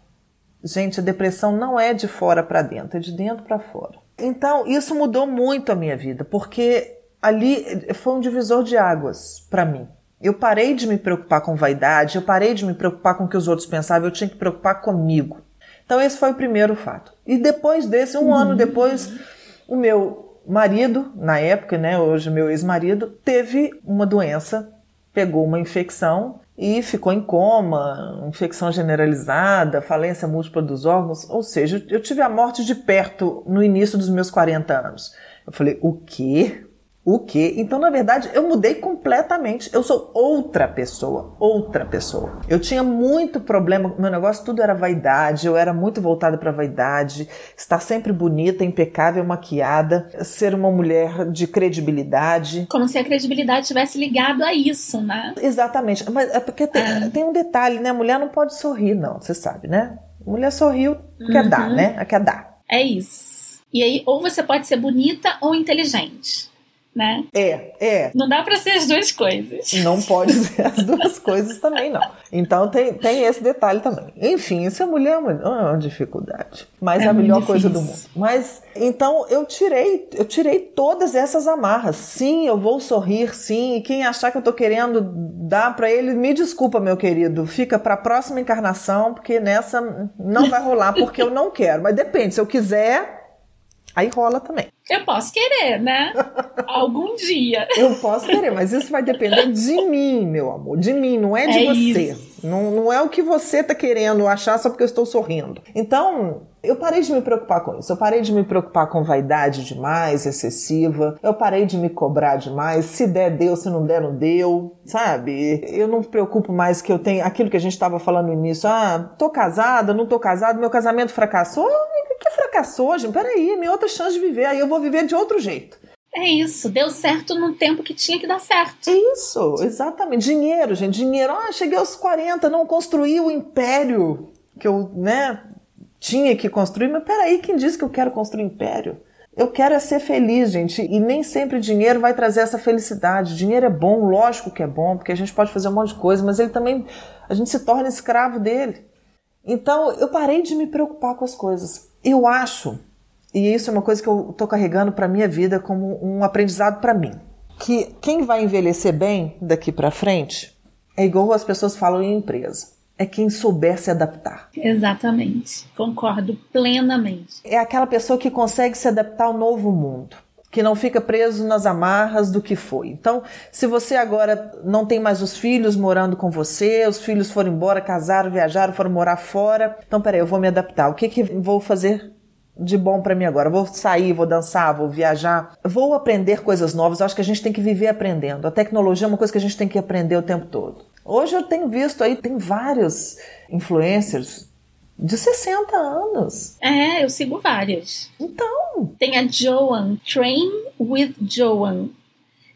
[0.65, 3.99] Gente, a depressão não é de fora para dentro, é de dentro para fora.
[4.19, 9.65] Então, isso mudou muito a minha vida, porque ali foi um divisor de águas para
[9.65, 9.89] mim.
[10.21, 13.37] Eu parei de me preocupar com vaidade, eu parei de me preocupar com o que
[13.37, 15.41] os outros pensavam, eu tinha que preocupar comigo.
[15.93, 17.13] Então esse foi o primeiro fato.
[17.27, 18.35] E depois desse, um uhum.
[18.35, 19.13] ano depois,
[19.69, 24.73] o meu marido, na época, né, hoje meu ex-marido, teve uma doença,
[25.13, 31.85] pegou uma infecção e ficou em coma, infecção generalizada, falência múltipla dos órgãos, ou seja,
[31.91, 35.15] eu tive a morte de perto no início dos meus 40 anos.
[35.47, 36.62] Eu falei, o quê?
[37.05, 37.55] O quê?
[37.57, 39.69] Então, na verdade, eu mudei completamente.
[39.73, 42.41] Eu sou outra pessoa, outra pessoa.
[42.49, 47.29] Eu tinha muito problema, meu negócio tudo era vaidade, eu era muito voltada para vaidade,
[47.57, 52.67] estar sempre bonita, impecável, maquiada, ser uma mulher de credibilidade.
[52.71, 55.35] Como se a credibilidade tivesse ligado a isso, né?
[55.43, 56.09] Exatamente.
[56.09, 57.11] Mas é porque tem, é.
[57.11, 57.91] tem um detalhe, né?
[57.91, 59.99] A mulher não pode sorrir, não, você sabe, né?
[60.25, 60.97] A mulher sorriu,
[61.33, 61.51] quer uhum.
[61.51, 62.05] dar, né?
[62.05, 62.59] Quer dar.
[62.71, 63.61] É isso.
[63.75, 66.52] E aí, ou você pode ser bonita ou inteligente
[66.95, 67.25] né?
[67.33, 68.11] É, é.
[68.15, 69.73] Não dá para ser as duas coisas.
[69.83, 72.03] Não pode ser as duas coisas também, não.
[72.31, 74.13] Então tem, tem esse detalhe também.
[74.17, 76.67] Enfim, isso é mulher é uma, é uma dificuldade.
[76.81, 77.99] Mas é, é a melhor coisa do mundo.
[78.15, 81.97] Mas então eu tirei, eu tirei todas essas amarras.
[81.97, 83.77] Sim, eu vou sorrir, sim.
[83.77, 87.47] E quem achar que eu tô querendo dar para ele, me desculpa, meu querido.
[87.47, 91.83] Fica para a próxima encarnação, porque nessa não vai rolar, porque eu não quero.
[91.83, 93.23] Mas depende, se eu quiser,
[93.95, 94.69] Aí rola também.
[94.93, 96.13] Eu posso querer, né?
[96.69, 97.67] Algum dia.
[97.77, 100.79] Eu posso querer, mas isso vai depender de mim, meu amor.
[100.79, 102.17] De mim, não é de é você.
[102.43, 105.63] Não, não é o que você tá querendo achar só porque eu estou sorrindo.
[105.75, 107.93] Então, eu parei de me preocupar com isso.
[107.93, 111.19] Eu parei de me preocupar com vaidade demais, excessiva.
[111.23, 112.85] Eu parei de me cobrar demais.
[112.87, 113.57] Se der, deu.
[113.57, 114.77] Se não der, não deu.
[114.85, 115.65] Sabe?
[115.69, 118.33] Eu não me preocupo mais que eu tenho aquilo que a gente estava falando no
[118.33, 118.69] início.
[118.69, 121.69] Ah, tô casada, não tô casado, meu casamento fracassou
[122.23, 123.13] que fracassou, gente?
[123.13, 125.79] Peraí, minha outra chance de viver, aí eu vou viver de outro jeito.
[126.15, 128.91] É isso, deu certo no tempo que tinha que dar certo.
[128.91, 130.27] Isso, exatamente.
[130.27, 131.33] Dinheiro, gente, dinheiro.
[131.33, 135.43] Ah, cheguei aos 40, não construí o império que eu, né,
[136.03, 136.89] tinha que construir.
[136.89, 139.01] Mas peraí, quem disse que eu quero construir império?
[139.35, 143.37] Eu quero é ser feliz, gente, e nem sempre dinheiro vai trazer essa felicidade.
[143.37, 146.01] Dinheiro é bom, lógico que é bom, porque a gente pode fazer um monte de
[146.01, 146.85] coisa, mas ele também,
[147.27, 148.85] a gente se torna escravo dele.
[149.43, 151.89] Então eu parei de me preocupar com as coisas.
[152.05, 152.79] Eu acho,
[153.33, 156.81] e isso é uma coisa que eu estou carregando para minha vida como um aprendizado
[156.81, 157.13] para mim,
[157.59, 160.61] que quem vai envelhecer bem daqui para frente
[160.95, 162.82] é igual as pessoas falam em empresa.
[163.03, 164.49] É quem souber se adaptar.
[164.57, 165.67] Exatamente.
[165.77, 167.41] Concordo plenamente.
[167.43, 170.17] É aquela pessoa que consegue se adaptar ao novo mundo
[170.53, 172.89] que não fica preso nas amarras do que foi.
[172.89, 177.51] Então, se você agora não tem mais os filhos morando com você, os filhos foram
[177.51, 180.91] embora, casaram, viajaram, foram morar fora, então peraí, eu vou me adaptar.
[180.91, 182.13] O que que vou fazer
[182.55, 183.49] de bom para mim agora?
[183.49, 187.01] Vou sair, vou dançar, vou viajar, vou aprender coisas novas.
[187.01, 188.47] Eu acho que a gente tem que viver aprendendo.
[188.47, 190.92] A tecnologia é uma coisa que a gente tem que aprender o tempo todo.
[191.05, 193.17] Hoje eu tenho visto aí, tem vários
[193.51, 194.49] influencers
[194.99, 196.57] de 60 anos.
[196.61, 198.11] É, eu sigo várias.
[198.21, 198.95] Então.
[198.99, 201.89] Tem a Joan, Train with Joan,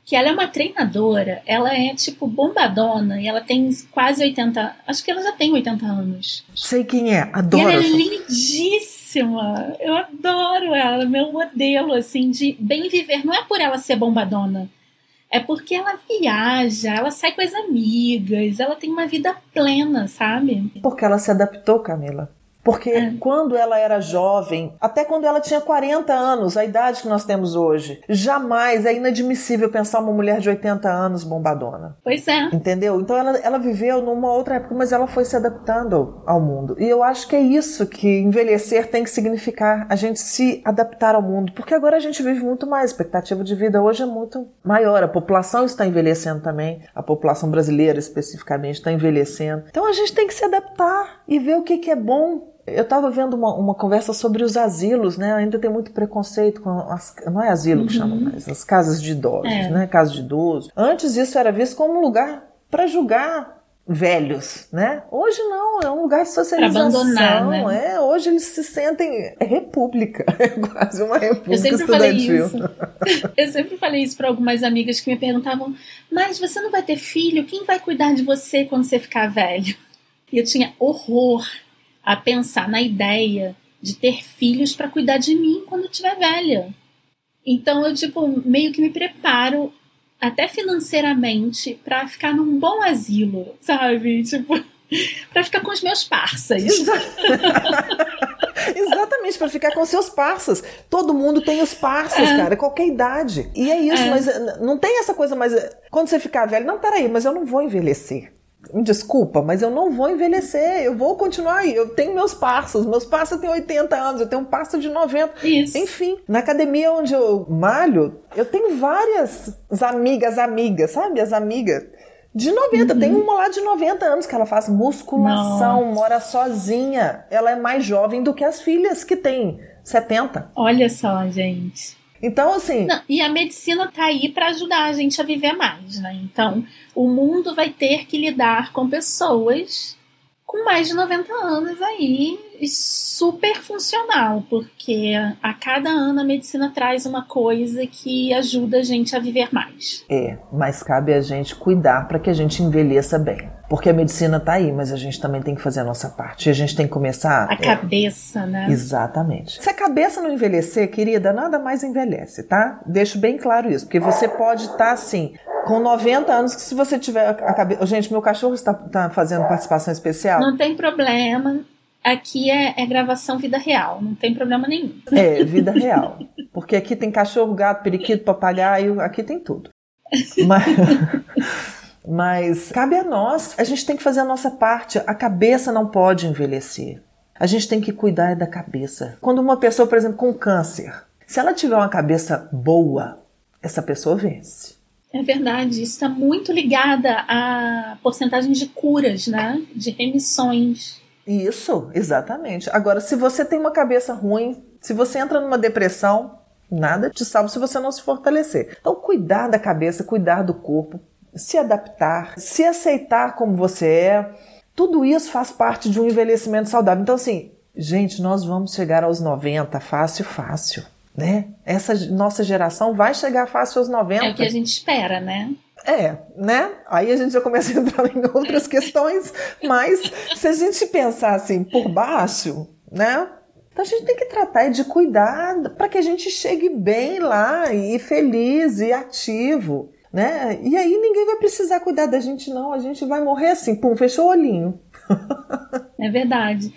[0.05, 5.05] que ela é uma treinadora, ela é tipo bombadona e ela tem quase 80, acho
[5.05, 6.45] que ela já tem 80 anos.
[6.55, 7.69] Sei quem é, adoro.
[7.69, 9.77] E ela é lindíssima.
[9.81, 13.27] Eu adoro ela, meu modelo assim de bem viver.
[13.27, 14.71] Não é por ela ser bombadona,
[15.31, 20.71] é porque ela viaja, ela sai com as amigas, ela tem uma vida plena, sabe?
[20.83, 22.31] Porque ela se adaptou, Camila.
[22.67, 23.15] Porque é.
[23.21, 27.55] quando ela era jovem, até quando ela tinha 40 anos, a idade que nós temos
[27.55, 31.97] hoje, jamais é inadmissível pensar uma mulher de 80 anos bombadona.
[32.03, 32.47] Pois é.
[32.47, 33.01] Entendeu?
[33.01, 36.75] Então ela, ela viveu numa outra época, mas ela foi se adaptando ao mundo.
[36.81, 41.15] E eu acho que é isso que envelhecer tem que significar, a gente se adaptar
[41.15, 41.53] ao mundo.
[41.53, 45.05] Porque agora a gente vive muito mais, a expectativa de vida hoje é muito maior.
[45.05, 49.67] A população está envelhecendo também, a população brasileira especificamente está envelhecendo.
[49.71, 52.83] Então a gente tem que se adaptar e ver o que, que é bom eu
[52.83, 55.33] estava vendo uma, uma, conversa sobre os asilos, né?
[55.35, 57.87] Ainda tem muito preconceito com as, não é asilo uhum.
[57.87, 59.71] que chama mais, as casas de idosos, é.
[59.71, 59.87] né?
[59.87, 60.71] Casas de idosos.
[60.77, 63.57] Antes isso era visto como um lugar para julgar
[63.89, 65.05] velhos, né?
[65.13, 67.05] Hoje não, é um lugar de socialização.
[67.05, 67.93] Né?
[67.93, 72.49] É, hoje eles se sentem é república, é quase uma república Eu sempre estudantil.
[72.49, 72.67] falei
[73.07, 73.31] isso.
[73.37, 75.73] Eu sempre falei isso para algumas amigas que me perguntavam:
[76.11, 77.45] "Mas você não vai ter filho?
[77.45, 79.77] Quem vai cuidar de você quando você ficar velho?"
[80.33, 81.47] E eu tinha horror
[82.07, 86.73] a pensar na ideia de ter filhos para cuidar de mim quando eu estiver velha.
[87.45, 89.73] Então eu tipo meio que me preparo
[90.21, 94.23] até financeiramente para ficar num bom asilo, sabe?
[94.23, 94.55] Tipo,
[95.33, 96.87] para ficar com os meus parceiros.
[98.75, 100.63] Exatamente, para ficar com seus parceiros.
[100.89, 102.37] Todo mundo tem os parceiros, é.
[102.37, 103.51] cara, qualquer idade.
[103.55, 104.11] E é isso, é.
[104.11, 105.53] mas eh, não tem essa coisa mais.
[105.53, 108.36] Eh, quando você ficar velho, não, peraí, mas eu não vou envelhecer
[108.83, 111.75] desculpa, mas eu não vou envelhecer, eu vou continuar aí.
[111.75, 115.47] Eu tenho meus passos, meus passos têm 80 anos, eu tenho um passo de 90.
[115.47, 115.79] Isso.
[115.79, 121.21] Enfim, na academia onde eu malho, eu tenho várias amigas, amigas, sabe?
[121.21, 121.85] As amigas
[122.35, 122.93] de 90.
[122.93, 123.01] Uhum.
[123.01, 125.95] Tem uma lá de 90 anos que ela faz musculação, Nossa.
[125.95, 127.25] mora sozinha.
[127.31, 130.51] Ela é mais jovem do que as filhas que tem 70.
[130.55, 131.97] Olha só, gente.
[132.23, 132.87] Então, assim.
[132.87, 136.19] Não, e a medicina tá aí para ajudar a gente a viver mais, né?
[136.25, 136.65] Então,
[136.97, 139.95] o mundo vai ter que lidar com pessoas
[140.47, 147.05] com mais de 90 anos aí, super funcional, porque a cada ano a medicina traz
[147.05, 150.05] uma coisa que ajuda a gente a viver mais.
[150.09, 153.51] É, mas cabe a gente cuidar para que a gente envelheça bem.
[153.69, 156.49] Porque a medicina tá aí, mas a gente também tem que fazer a nossa parte.
[156.49, 157.49] E a gente tem que começar.
[157.51, 157.57] A é...
[157.57, 158.69] cabeça, né?
[158.71, 159.61] Exatamente.
[159.61, 162.81] Se a cabeça não envelhecer, querida, nada mais envelhece, tá?
[162.87, 163.85] Deixo bem claro isso.
[163.85, 165.35] Porque você pode estar tá, assim,
[165.67, 167.85] com 90 anos, que se você tiver a cabeça.
[167.87, 170.41] Gente, meu cachorro está, está fazendo participação especial.
[170.41, 171.61] Não tem problema.
[172.05, 174.95] Aqui é, é, gravação vida real, não tem problema nenhum.
[175.11, 176.21] É, vida real.
[176.53, 179.71] Porque aqui tem cachorro, gato, periquito, papagaio, aqui tem tudo.
[180.47, 180.65] Mas,
[182.07, 184.99] mas cabe a nós, a gente tem que fazer a nossa parte.
[185.05, 187.03] A cabeça não pode envelhecer.
[187.39, 189.19] A gente tem que cuidar da cabeça.
[189.21, 190.95] Quando uma pessoa, por exemplo, com câncer,
[191.27, 193.19] se ela tiver uma cabeça boa,
[193.61, 194.76] essa pessoa vence.
[195.17, 199.63] É verdade, isso está muito ligada à porcentagem de curas, né?
[199.75, 201.01] De remissões.
[201.27, 202.69] Isso, exatamente.
[202.69, 206.39] Agora, se você tem uma cabeça ruim, se você entra numa depressão,
[206.71, 208.77] nada te salva se você não se fortalecer.
[208.79, 211.01] Então, cuidar da cabeça, cuidar do corpo,
[211.35, 214.35] se adaptar, se aceitar como você é,
[214.75, 217.03] tudo isso faz parte de um envelhecimento saudável.
[217.03, 220.85] Então, assim, gente, nós vamos chegar aos 90 fácil, fácil
[221.17, 221.47] né?
[221.65, 224.25] Essa nossa geração vai chegar fácil aos 90.
[224.25, 225.51] É o que a gente espera, né?
[225.85, 226.71] É, né?
[226.89, 230.01] Aí a gente já começa a entrar em outras questões, mas
[230.35, 233.29] se a gente pensar assim por baixo, né?
[233.73, 237.73] Então a gente tem que tratar de cuidar para que a gente chegue bem lá
[237.73, 240.59] e feliz e ativo, né?
[240.63, 243.97] E aí ninguém vai precisar cuidar da gente não, a gente vai morrer assim, pum,
[243.97, 244.81] fechou o olhinho.
[245.99, 246.75] É verdade.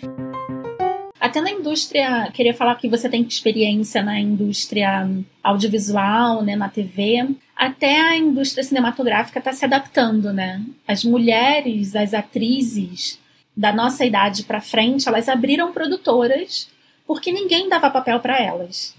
[1.20, 5.06] Até na indústria, queria falar que você tem experiência na indústria
[5.42, 7.28] audiovisual, né, na TV.
[7.54, 10.64] Até a indústria cinematográfica está se adaptando, né?
[10.88, 13.20] As mulheres, as atrizes
[13.54, 16.70] da nossa idade para frente, elas abriram produtoras
[17.06, 18.94] porque ninguém dava papel para elas.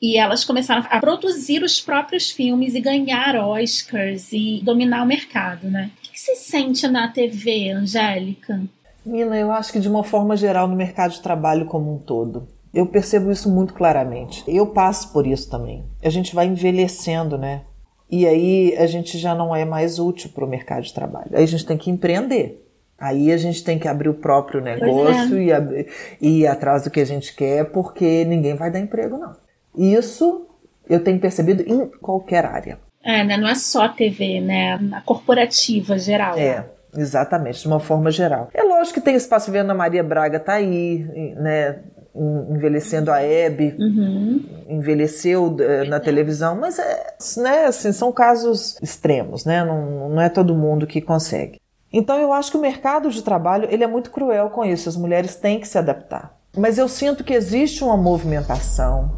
[0.00, 5.70] E elas começaram a produzir os próprios filmes e ganhar Oscars e dominar o mercado,
[5.70, 5.90] né?
[5.96, 8.60] O que, que se sente na TV, Angélica?
[9.04, 12.48] Mina, eu acho que de uma forma geral no mercado de trabalho como um todo.
[12.72, 14.42] Eu percebo isso muito claramente.
[14.46, 15.84] Eu passo por isso também.
[16.02, 17.62] A gente vai envelhecendo, né?
[18.10, 21.30] E aí a gente já não é mais útil para o mercado de trabalho.
[21.32, 22.62] Aí a gente tem que empreender.
[22.98, 25.42] Aí a gente tem que abrir o próprio negócio é.
[25.42, 25.88] e, abrir,
[26.20, 29.34] e ir atrás do que a gente quer, porque ninguém vai dar emprego, não.
[29.76, 30.46] Isso
[30.88, 32.78] eu tenho percebido em qualquer área.
[33.02, 33.36] É, né?
[33.36, 34.78] Não é só a TV, né?
[34.78, 36.38] Na corporativa geral.
[36.38, 36.64] É.
[36.96, 38.48] Exatamente, de uma forma geral.
[38.52, 41.80] É lógico que tem espaço, vendo a Maria Braga tá aí, né?
[42.14, 44.44] envelhecendo a Hebe, uhum.
[44.68, 49.64] envelheceu uh, na televisão, mas é, né, assim, são casos extremos, né?
[49.64, 51.58] Não, não é todo mundo que consegue.
[51.92, 54.88] Então eu acho que o mercado de trabalho ele é muito cruel com isso.
[54.88, 56.36] As mulheres têm que se adaptar.
[56.56, 59.10] Mas eu sinto que existe uma movimentação.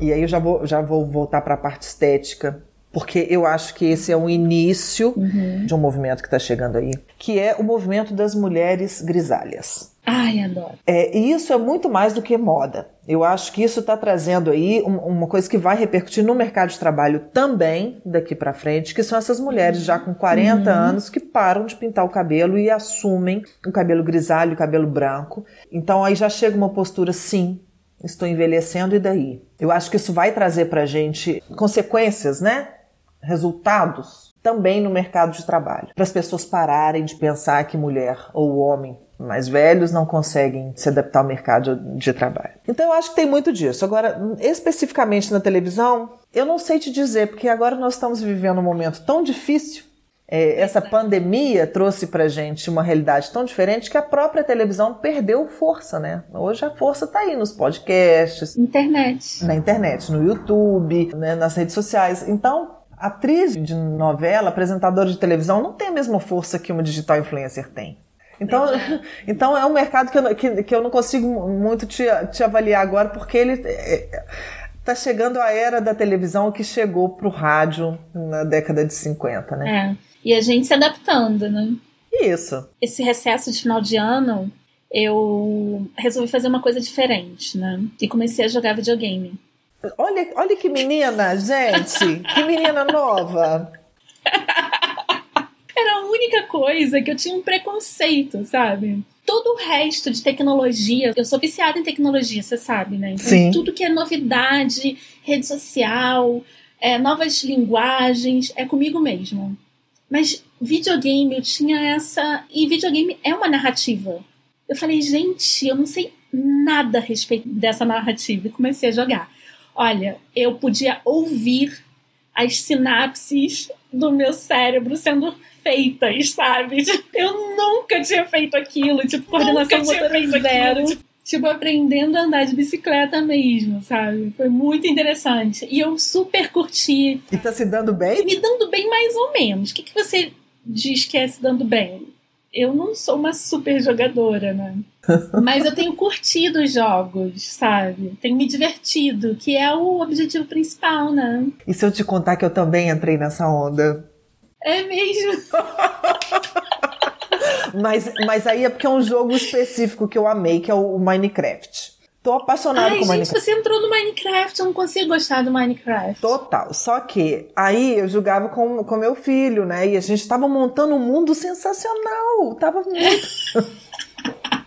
[0.00, 3.74] E aí eu já vou, já vou voltar para a parte estética porque eu acho
[3.74, 5.64] que esse é o início uhum.
[5.64, 9.92] de um movimento que está chegando aí, que é o movimento das mulheres grisalhas.
[10.04, 10.72] Ai, adoro.
[10.84, 12.88] É, e isso é muito mais do que moda.
[13.06, 16.70] Eu acho que isso está trazendo aí um, uma coisa que vai repercutir no mercado
[16.70, 20.76] de trabalho também daqui para frente, que são essas mulheres já com 40 uhum.
[20.76, 25.44] anos que param de pintar o cabelo e assumem o cabelo grisalho, o cabelo branco.
[25.70, 27.60] Então aí já chega uma postura sim,
[28.02, 29.42] estou envelhecendo e daí.
[29.58, 32.68] Eu acho que isso vai trazer para gente consequências, né?
[33.22, 35.88] Resultados também no mercado de trabalho.
[35.94, 40.88] Para as pessoas pararem de pensar que mulher ou homem mais velhos não conseguem se
[40.88, 42.54] adaptar ao mercado de trabalho.
[42.66, 43.84] Então eu acho que tem muito disso.
[43.84, 48.64] Agora, especificamente na televisão, eu não sei te dizer, porque agora nós estamos vivendo um
[48.64, 49.84] momento tão difícil.
[50.34, 55.46] É, essa pandemia trouxe pra gente uma realidade tão diferente que a própria televisão perdeu
[55.46, 56.24] força, né?
[56.32, 61.74] Hoje a força tá aí nos podcasts, internet, na internet, no YouTube, né, nas redes
[61.74, 62.26] sociais.
[62.26, 67.18] Então, atriz de novela, apresentadora de televisão, não tem a mesma força que uma digital
[67.18, 67.98] influencer tem.
[68.40, 68.66] Então,
[69.26, 72.80] então é um mercado que eu, que, que eu não consigo muito te, te avaliar
[72.80, 77.98] agora, porque ele está é, chegando a era da televisão que chegou para o rádio
[78.14, 79.96] na década de 50, né?
[79.98, 80.12] É.
[80.24, 81.74] E a gente se adaptando, né?
[82.12, 82.68] Isso.
[82.80, 84.52] Esse recesso de final de ano,
[84.92, 87.82] eu resolvi fazer uma coisa diferente, né?
[88.00, 89.34] E comecei a jogar videogame.
[89.98, 92.20] Olha, olha que menina, gente!
[92.34, 93.72] que menina nova!
[95.76, 99.02] Era a única coisa que eu tinha um preconceito, sabe?
[99.26, 103.12] Todo o resto de tecnologia, eu sou viciada em tecnologia, você sabe, né?
[103.12, 103.50] Então, Sim.
[103.50, 106.44] tudo que é novidade, rede social,
[106.80, 109.56] é, novas linguagens, é comigo mesmo.
[110.10, 112.44] Mas videogame, eu tinha essa.
[112.52, 114.22] E videogame é uma narrativa.
[114.68, 118.46] Eu falei, gente, eu não sei nada a respeito dessa narrativa.
[118.46, 119.31] E comecei a jogar.
[119.74, 121.82] Olha, eu podia ouvir
[122.34, 126.84] as sinapses do meu cérebro sendo feitas, sabe?
[127.14, 130.84] Eu nunca tinha feito aquilo, tipo, coordenação motora zero.
[130.84, 134.32] Tipo, tipo, aprendendo a andar de bicicleta mesmo, sabe?
[134.36, 135.66] Foi muito interessante.
[135.70, 137.22] E eu super curti.
[137.30, 138.24] E tá se dando bem?
[138.24, 139.70] Me dando bem mais ou menos.
[139.70, 140.32] O que, que você
[140.64, 142.11] diz que é se dando bem?
[142.52, 144.76] Eu não sou uma super jogadora, né?
[145.42, 148.16] Mas eu tenho curtido os jogos, sabe?
[148.20, 151.46] Tenho me divertido, que é o objetivo principal, né?
[151.66, 154.08] E se eu te contar que eu também entrei nessa onda?
[154.62, 155.42] É mesmo?
[157.80, 160.98] mas, mas aí é porque é um jogo específico que eu amei, que é o
[160.98, 162.01] Minecraft.
[162.22, 163.40] Tô apaixonada Ai, com gente, Minecraft.
[163.40, 166.20] você entrou no Minecraft, eu não consigo gostar do Minecraft.
[166.20, 166.72] Total.
[166.72, 169.88] Só que aí eu jogava com, com meu filho, né?
[169.88, 172.54] E a gente tava montando um mundo sensacional.
[172.60, 173.26] Tava muito.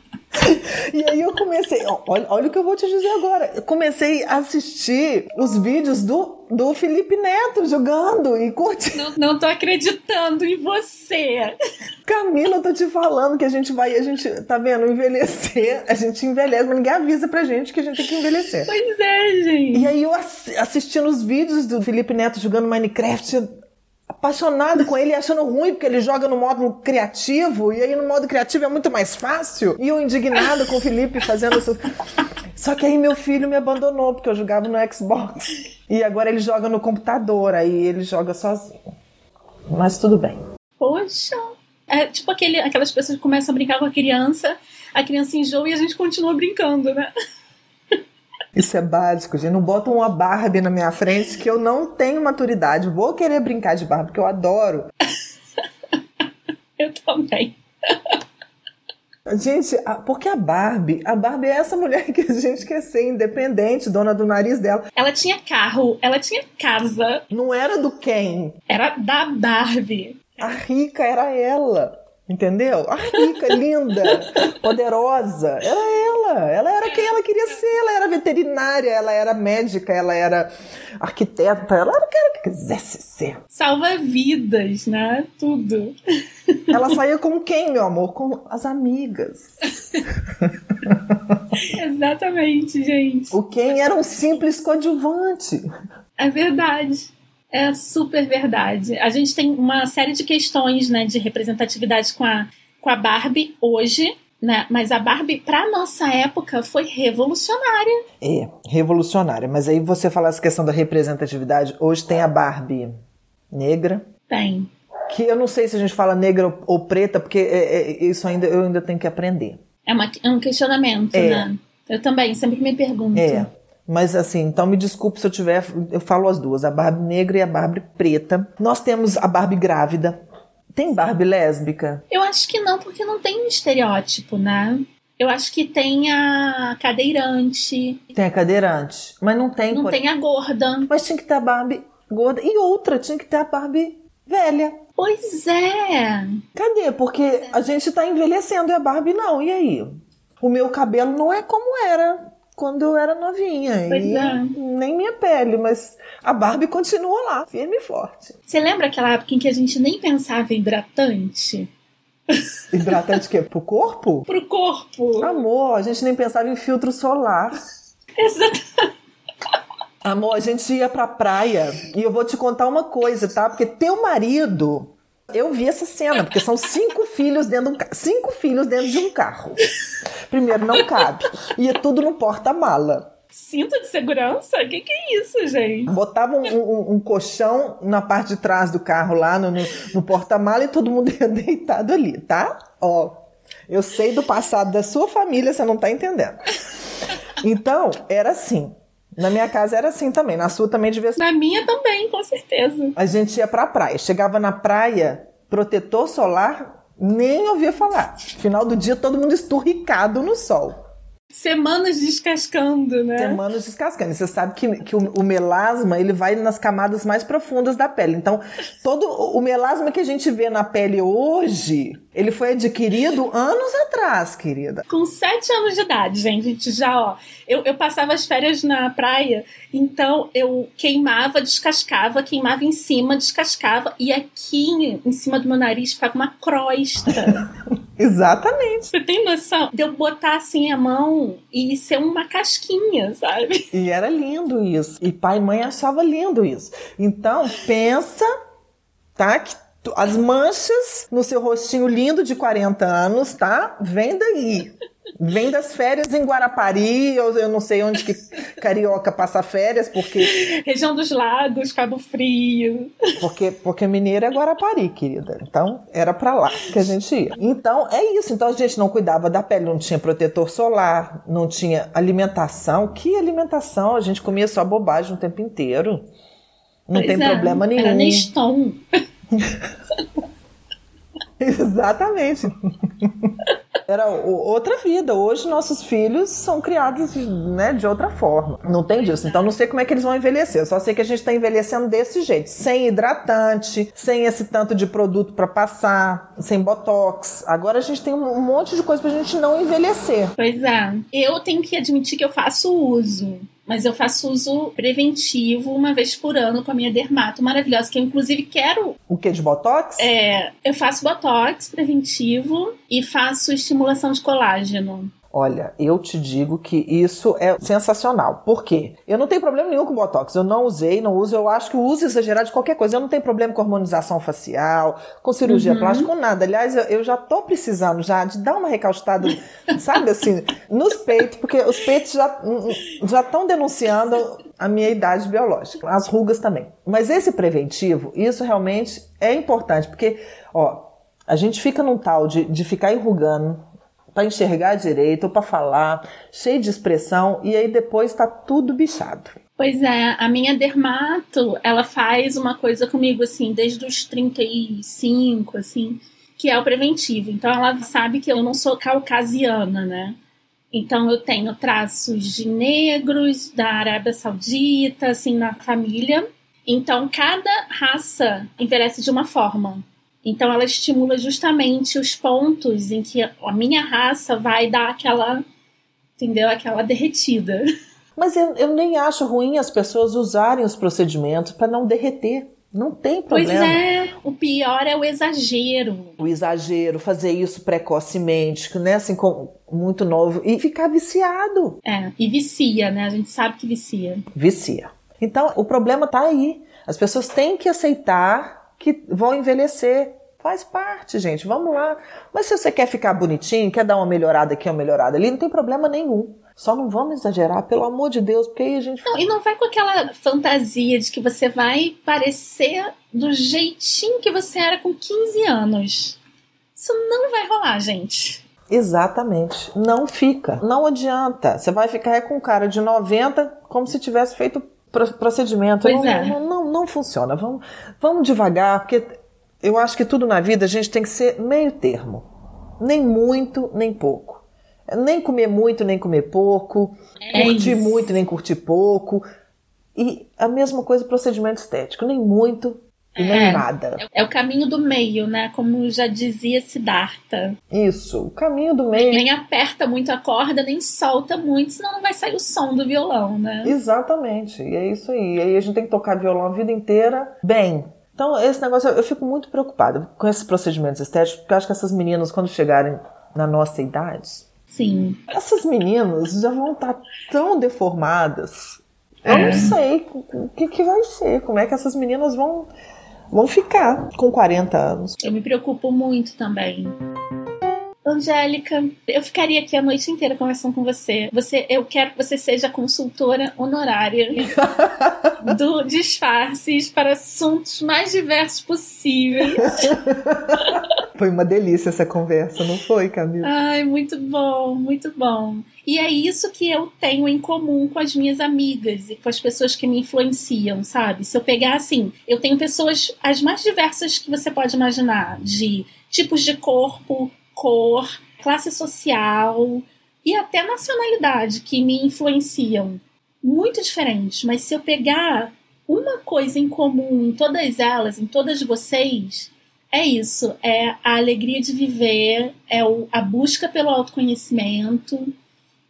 [0.94, 3.52] E aí eu comecei, olha, olha o que eu vou te dizer agora.
[3.56, 8.98] Eu comecei a assistir os vídeos do, do Felipe Neto jogando e curtindo.
[9.18, 11.56] Não, não tô acreditando em você.
[12.06, 15.94] Camila, eu tô te falando que a gente vai, a gente, tá vendo, envelhecer, a
[15.94, 18.66] gente envelhece, mas ninguém avisa pra gente que a gente tem que envelhecer.
[18.66, 19.80] Pois é, gente.
[19.80, 23.50] E aí eu assistindo os vídeos do Felipe Neto jogando Minecraft,
[24.26, 28.28] apaixonado com ele achando ruim porque ele joga no modo criativo e aí no modo
[28.28, 29.76] criativo é muito mais fácil.
[29.80, 31.78] E eu indignado com o Felipe fazendo isso.
[32.56, 35.78] Só que aí meu filho me abandonou porque eu jogava no Xbox.
[35.88, 38.80] E agora ele joga no computador, aí ele joga sozinho.
[39.70, 40.40] Mas tudo bem.
[40.80, 41.36] Poxa.
[41.88, 44.58] É tipo aquele, aquelas pessoas que começam a brincar com a criança,
[44.92, 47.14] a criança enjoa e a gente continua brincando, né?
[48.56, 49.52] Isso é básico, gente.
[49.52, 52.90] Não bota uma Barbie na minha frente que eu não tenho maturidade.
[52.90, 54.86] Vou querer brincar de Barbie, porque eu adoro.
[56.80, 57.56] eu também.
[59.34, 59.76] Gente,
[60.06, 64.14] porque a Barbie, a Barbie é essa mulher que a gente quer ser independente, dona
[64.14, 64.86] do nariz dela.
[64.96, 67.24] Ela tinha carro, ela tinha casa.
[67.30, 68.54] Não era do quem?
[68.70, 70.22] Era da Barbie.
[70.40, 72.05] A rica era ela.
[72.28, 72.90] Entendeu?
[72.90, 74.02] A rica, linda,
[74.60, 75.60] poderosa.
[75.62, 76.50] Era ela.
[76.50, 77.68] Ela era quem ela queria ser.
[77.68, 80.52] Ela era veterinária, ela era médica, ela era
[81.00, 83.38] arquiteta, ela era o que ela quisesse ser.
[83.48, 85.28] Salva vidas, né?
[85.38, 85.94] Tudo.
[86.68, 88.14] Ela saía com quem, meu amor?
[88.14, 89.58] Com as amigas.
[91.80, 93.36] Exatamente, gente.
[93.36, 95.64] O quem era um simples coadjuvante.
[96.18, 97.14] É verdade.
[97.56, 99.00] É super verdade.
[99.00, 102.50] A gente tem uma série de questões né, de representatividade com a,
[102.82, 104.66] com a Barbie hoje, né?
[104.70, 108.04] Mas a Barbie, para nossa época, foi revolucionária.
[108.22, 109.48] É, revolucionária.
[109.48, 111.74] Mas aí você fala essa questão da representatividade.
[111.80, 112.90] Hoje tem a Barbie
[113.50, 114.06] negra.
[114.28, 114.70] Tem.
[115.16, 118.28] Que eu não sei se a gente fala negra ou preta, porque é, é, isso
[118.28, 119.58] ainda eu ainda tenho que aprender.
[119.88, 121.30] É, uma, é um questionamento, é.
[121.30, 121.58] né?
[121.88, 123.18] Eu também, sempre me pergunto.
[123.18, 123.48] É.
[123.88, 127.38] Mas assim, então me desculpe se eu tiver, eu falo as duas, a Barbie negra
[127.38, 128.48] e a Barbie preta.
[128.60, 130.20] Nós temos a Barbie grávida.
[130.74, 132.04] Tem Barbie lésbica?
[132.12, 134.80] Eu acho que não, porque não tem um estereótipo, né?
[135.18, 138.02] Eu acho que tem a cadeirante.
[138.14, 139.74] Tem a cadeirante, mas não tem.
[139.74, 139.92] Não por...
[139.92, 140.86] tem a gorda.
[140.90, 141.82] Mas tinha que ter a Barbie
[142.12, 144.74] gorda e outra, tinha que ter a Barbie velha.
[144.94, 146.28] Pois é.
[146.54, 146.92] Cadê?
[146.92, 149.42] Porque a gente tá envelhecendo e a Barbie não.
[149.42, 149.88] E aí?
[150.42, 153.86] O meu cabelo não é como era quando eu era novinha.
[153.90, 154.34] Pois e é.
[154.56, 158.34] nem minha pele, mas a Barbie continua lá, firme e forte.
[158.46, 161.70] Você lembra aquela época em que a gente nem pensava em hidratante?
[162.74, 164.24] Hidratante que Pro corpo?
[164.26, 165.24] Pro corpo.
[165.24, 167.52] Amor, a gente nem pensava em filtro solar.
[168.18, 168.76] Exatamente.
[170.04, 173.50] Amor, a gente ia pra praia e eu vou te contar uma coisa, tá?
[173.50, 174.95] Porque teu marido
[175.34, 178.98] eu vi essa cena, porque são cinco filhos dentro de um, cinco filhos dentro de
[179.00, 179.54] um carro.
[180.30, 181.26] Primeiro, não cabe.
[181.58, 183.14] Ia tudo no porta-mala.
[183.30, 184.56] Cinto de segurança?
[184.64, 185.92] O que, que é isso, gente?
[185.92, 189.62] Botava um, um, um, colchão na parte de trás do carro, lá no, no,
[189.94, 192.58] no porta-mala, e todo mundo ia deitado ali, tá?
[192.80, 193.14] Ó,
[193.68, 196.38] eu sei do passado da sua família, você não tá entendendo.
[197.44, 198.74] Então, era assim.
[199.18, 201.20] Na minha casa era assim também, na sua também devia ser.
[201.20, 202.92] Na minha também, com certeza.
[202.96, 203.98] A gente ia pra praia.
[203.98, 208.18] Chegava na praia, protetor solar, nem ouvia falar.
[208.18, 210.86] Final do dia, todo mundo esturricado no sol.
[211.32, 213.18] Semanas descascando, né?
[213.18, 214.12] Semanas descascando.
[214.12, 217.90] E você sabe que, que o, o, melasma ele vai nas camadas mais profundas da
[217.90, 218.16] pele.
[218.16, 218.40] Então,
[218.84, 224.36] todo o melasma que a gente vê na pele hoje, ele foi adquirido anos atrás,
[224.36, 224.84] querida.
[224.90, 227.18] Com sete anos de idade, gente, já, ó.
[227.46, 229.44] Eu, eu passava as férias na praia,
[229.74, 235.94] então eu queimava, descascava, queimava em cima, descascava, e aqui em cima do meu nariz
[235.94, 237.12] ficava uma crosta.
[237.98, 238.88] Exatamente.
[238.88, 243.70] Você tem noção de eu botar assim a mão e ser uma casquinha, sabe?
[243.74, 244.98] E era lindo isso.
[245.02, 246.72] E pai e mãe achava lindo isso.
[247.00, 248.26] Então, pensa,
[249.16, 249.40] tá?
[249.40, 249.56] Que
[249.96, 253.78] as manchas no seu rostinho lindo de 40 anos, tá?
[253.82, 254.74] Vem daí.
[255.20, 258.14] Vem das férias em Guarapari, eu, eu não sei onde que
[258.60, 260.64] carioca passa férias, porque.
[260.66, 262.92] Região dos Lagos, Cabo Frio.
[263.22, 265.38] Porque, porque mineira é Guarapari, querida.
[265.42, 267.34] Então, era para lá que a gente ia.
[267.38, 268.34] Então, é isso.
[268.34, 272.88] Então, a gente não cuidava da pele, não tinha protetor solar, não tinha alimentação.
[272.88, 273.96] Que alimentação?
[273.96, 276.04] A gente comia só bobagem o tempo inteiro.
[276.88, 277.86] Não pois tem é, problema nenhum.
[277.86, 278.74] Era Neston.
[281.40, 282.48] Exatamente.
[283.88, 285.14] Era outra vida.
[285.14, 288.60] Hoje nossos filhos são criados né, de outra forma.
[288.64, 289.28] Não tem disso.
[289.28, 290.62] Então não sei como é que eles vão envelhecer.
[290.62, 292.48] Eu só sei que a gente está envelhecendo desse jeito.
[292.50, 297.44] Sem hidratante, sem esse tanto de produto para passar, sem botox.
[297.48, 300.30] Agora a gente tem um monte de coisa pra gente não envelhecer.
[300.36, 300.96] Pois é.
[301.14, 306.16] Eu tenho que admitir que eu faço uso mas eu faço uso preventivo uma vez
[306.16, 308.96] por ano com a minha dermato maravilhosa, que eu inclusive quero.
[309.08, 309.32] O que?
[309.32, 309.98] De botox?
[310.00, 315.12] É, eu faço botox preventivo e faço estimulação de colágeno.
[315.38, 318.44] Olha, eu te digo que isso é sensacional.
[318.46, 318.96] Por quê?
[319.06, 320.34] Eu não tenho problema nenhum com Botox.
[320.34, 321.36] Eu não usei, não uso.
[321.36, 322.96] Eu acho que o uso exagerado de qualquer coisa.
[322.96, 325.80] Eu não tenho problema com harmonização facial, com cirurgia uhum.
[325.80, 326.46] plástica, com nada.
[326.46, 329.28] Aliás, eu, eu, já tô precisando já de dar uma recaustada,
[329.78, 332.42] sabe assim, nos peitos, porque os peitos já
[333.04, 334.16] já estão denunciando
[334.58, 335.90] a minha idade biológica.
[335.90, 336.72] As rugas também.
[336.86, 340.18] Mas esse preventivo, isso realmente é importante, porque,
[340.54, 340.86] ó,
[341.28, 343.65] a gente fica num tal de, de ficar enrugando
[344.16, 349.30] para enxergar direito, para falar, cheio de expressão, e aí depois está tudo bichado.
[349.58, 356.00] Pois é, a minha dermato, ela faz uma coisa comigo assim, desde os 35, assim,
[356.38, 357.30] que é o preventivo.
[357.30, 360.16] Então ela sabe que eu não sou caucasiana, né?
[360.72, 366.28] Então eu tenho traços de negros da Arábia Saudita, assim, na família.
[366.66, 369.84] Então cada raça envelhece de uma forma.
[370.26, 375.44] Então ela estimula justamente os pontos em que a minha raça vai dar aquela,
[376.16, 376.50] entendeu?
[376.50, 377.64] Aquela derretida.
[378.18, 382.48] Mas eu, eu nem acho ruim as pessoas usarem os procedimentos para não derreter.
[382.74, 383.52] Não tem problema.
[383.52, 386.14] Pois é, o pior é o exagero.
[386.18, 388.96] O exagero, fazer isso precocemente, né?
[388.96, 390.42] Assim, com, muito novo.
[390.44, 391.80] E ficar viciado.
[391.86, 393.06] É, e vicia, né?
[393.06, 394.18] A gente sabe que vicia.
[394.36, 394.90] Vicia.
[395.22, 396.62] Então, o problema tá aí.
[396.86, 400.16] As pessoas têm que aceitar que vão envelhecer.
[400.38, 401.48] Faz parte, gente.
[401.48, 401.98] Vamos lá.
[402.32, 405.40] Mas se você quer ficar bonitinho, quer dar uma melhorada aqui, uma melhorada ali, não
[405.40, 406.36] tem problema nenhum.
[406.56, 409.04] Só não vamos exagerar, pelo amor de Deus, porque aí a gente.
[409.04, 414.32] Não, e não vai com aquela fantasia de que você vai parecer do jeitinho que
[414.32, 416.20] você era com 15 anos.
[416.76, 418.46] Isso não vai rolar, gente.
[418.70, 419.72] Exatamente.
[419.76, 420.58] Não fica.
[420.58, 421.58] Não adianta.
[421.58, 424.62] Você vai ficar com cara de 90 como se tivesse feito
[425.18, 425.88] procedimento.
[425.88, 426.26] Não, é.
[426.26, 427.36] não, não, não funciona.
[427.36, 427.66] Vamos,
[428.00, 429.04] vamos devagar, porque
[429.62, 432.24] eu acho que tudo na vida a gente tem que ser meio termo.
[432.80, 434.44] Nem muito, nem pouco.
[434.96, 436.96] Nem comer muito, nem comer pouco.
[437.20, 437.90] É curtir isso.
[437.90, 439.24] muito, nem curtir pouco.
[439.98, 442.06] E a mesma coisa procedimento estético.
[442.06, 442.80] Nem muito
[443.18, 443.52] e nem É.
[443.52, 443.98] nada.
[444.14, 445.52] É o caminho do meio, né?
[445.56, 447.56] Como já dizia Siddhartha.
[447.72, 448.26] Isso.
[448.28, 449.12] O caminho do meio.
[449.14, 452.86] Nem aperta muito a corda, nem solta muito, senão não vai sair o som do
[452.86, 453.64] violão, né?
[453.66, 454.62] Exatamente.
[454.62, 455.36] E é isso aí.
[455.38, 457.86] E aí a gente tem que tocar violão a vida inteira bem.
[458.14, 461.68] Então, esse negócio, eu eu fico muito preocupada com esses procedimentos estéticos, porque eu acho
[461.68, 462.98] que essas meninas, quando chegarem
[463.36, 464.30] na nossa idade,
[464.66, 465.18] Sim.
[465.28, 466.98] essas meninas já vão estar
[467.30, 468.82] tão deformadas.
[469.24, 469.46] Eu É.
[469.48, 472.68] não sei o que, que vai ser, como é que essas meninas vão,
[473.32, 475.16] vão ficar com 40 anos.
[475.24, 476.88] Eu me preocupo muito também.
[478.06, 481.28] Angélica, eu ficaria aqui a noite inteira conversando com você.
[481.34, 484.30] Você, eu quero que você seja consultora honorária
[485.58, 489.56] do disfarces para assuntos mais diversos possíveis.
[491.18, 493.48] Foi uma delícia essa conversa, não foi, Camila?
[493.48, 495.60] Ai, muito bom, muito bom.
[495.86, 499.40] E é isso que eu tenho em comum com as minhas amigas e com as
[499.40, 501.24] pessoas que me influenciam, sabe?
[501.24, 505.86] Se eu pegar assim, eu tenho pessoas as mais diversas que você pode imaginar, de
[506.10, 509.82] tipos de corpo, cor, classe social
[510.26, 513.00] e até nacionalidade que me influenciam.
[513.44, 515.54] Muito diferentes, mas se eu pegar
[515.88, 519.52] uma coisa em comum em todas elas, em todas vocês,
[519.92, 522.80] é isso, é a alegria de viver, é
[523.12, 525.32] a busca pelo autoconhecimento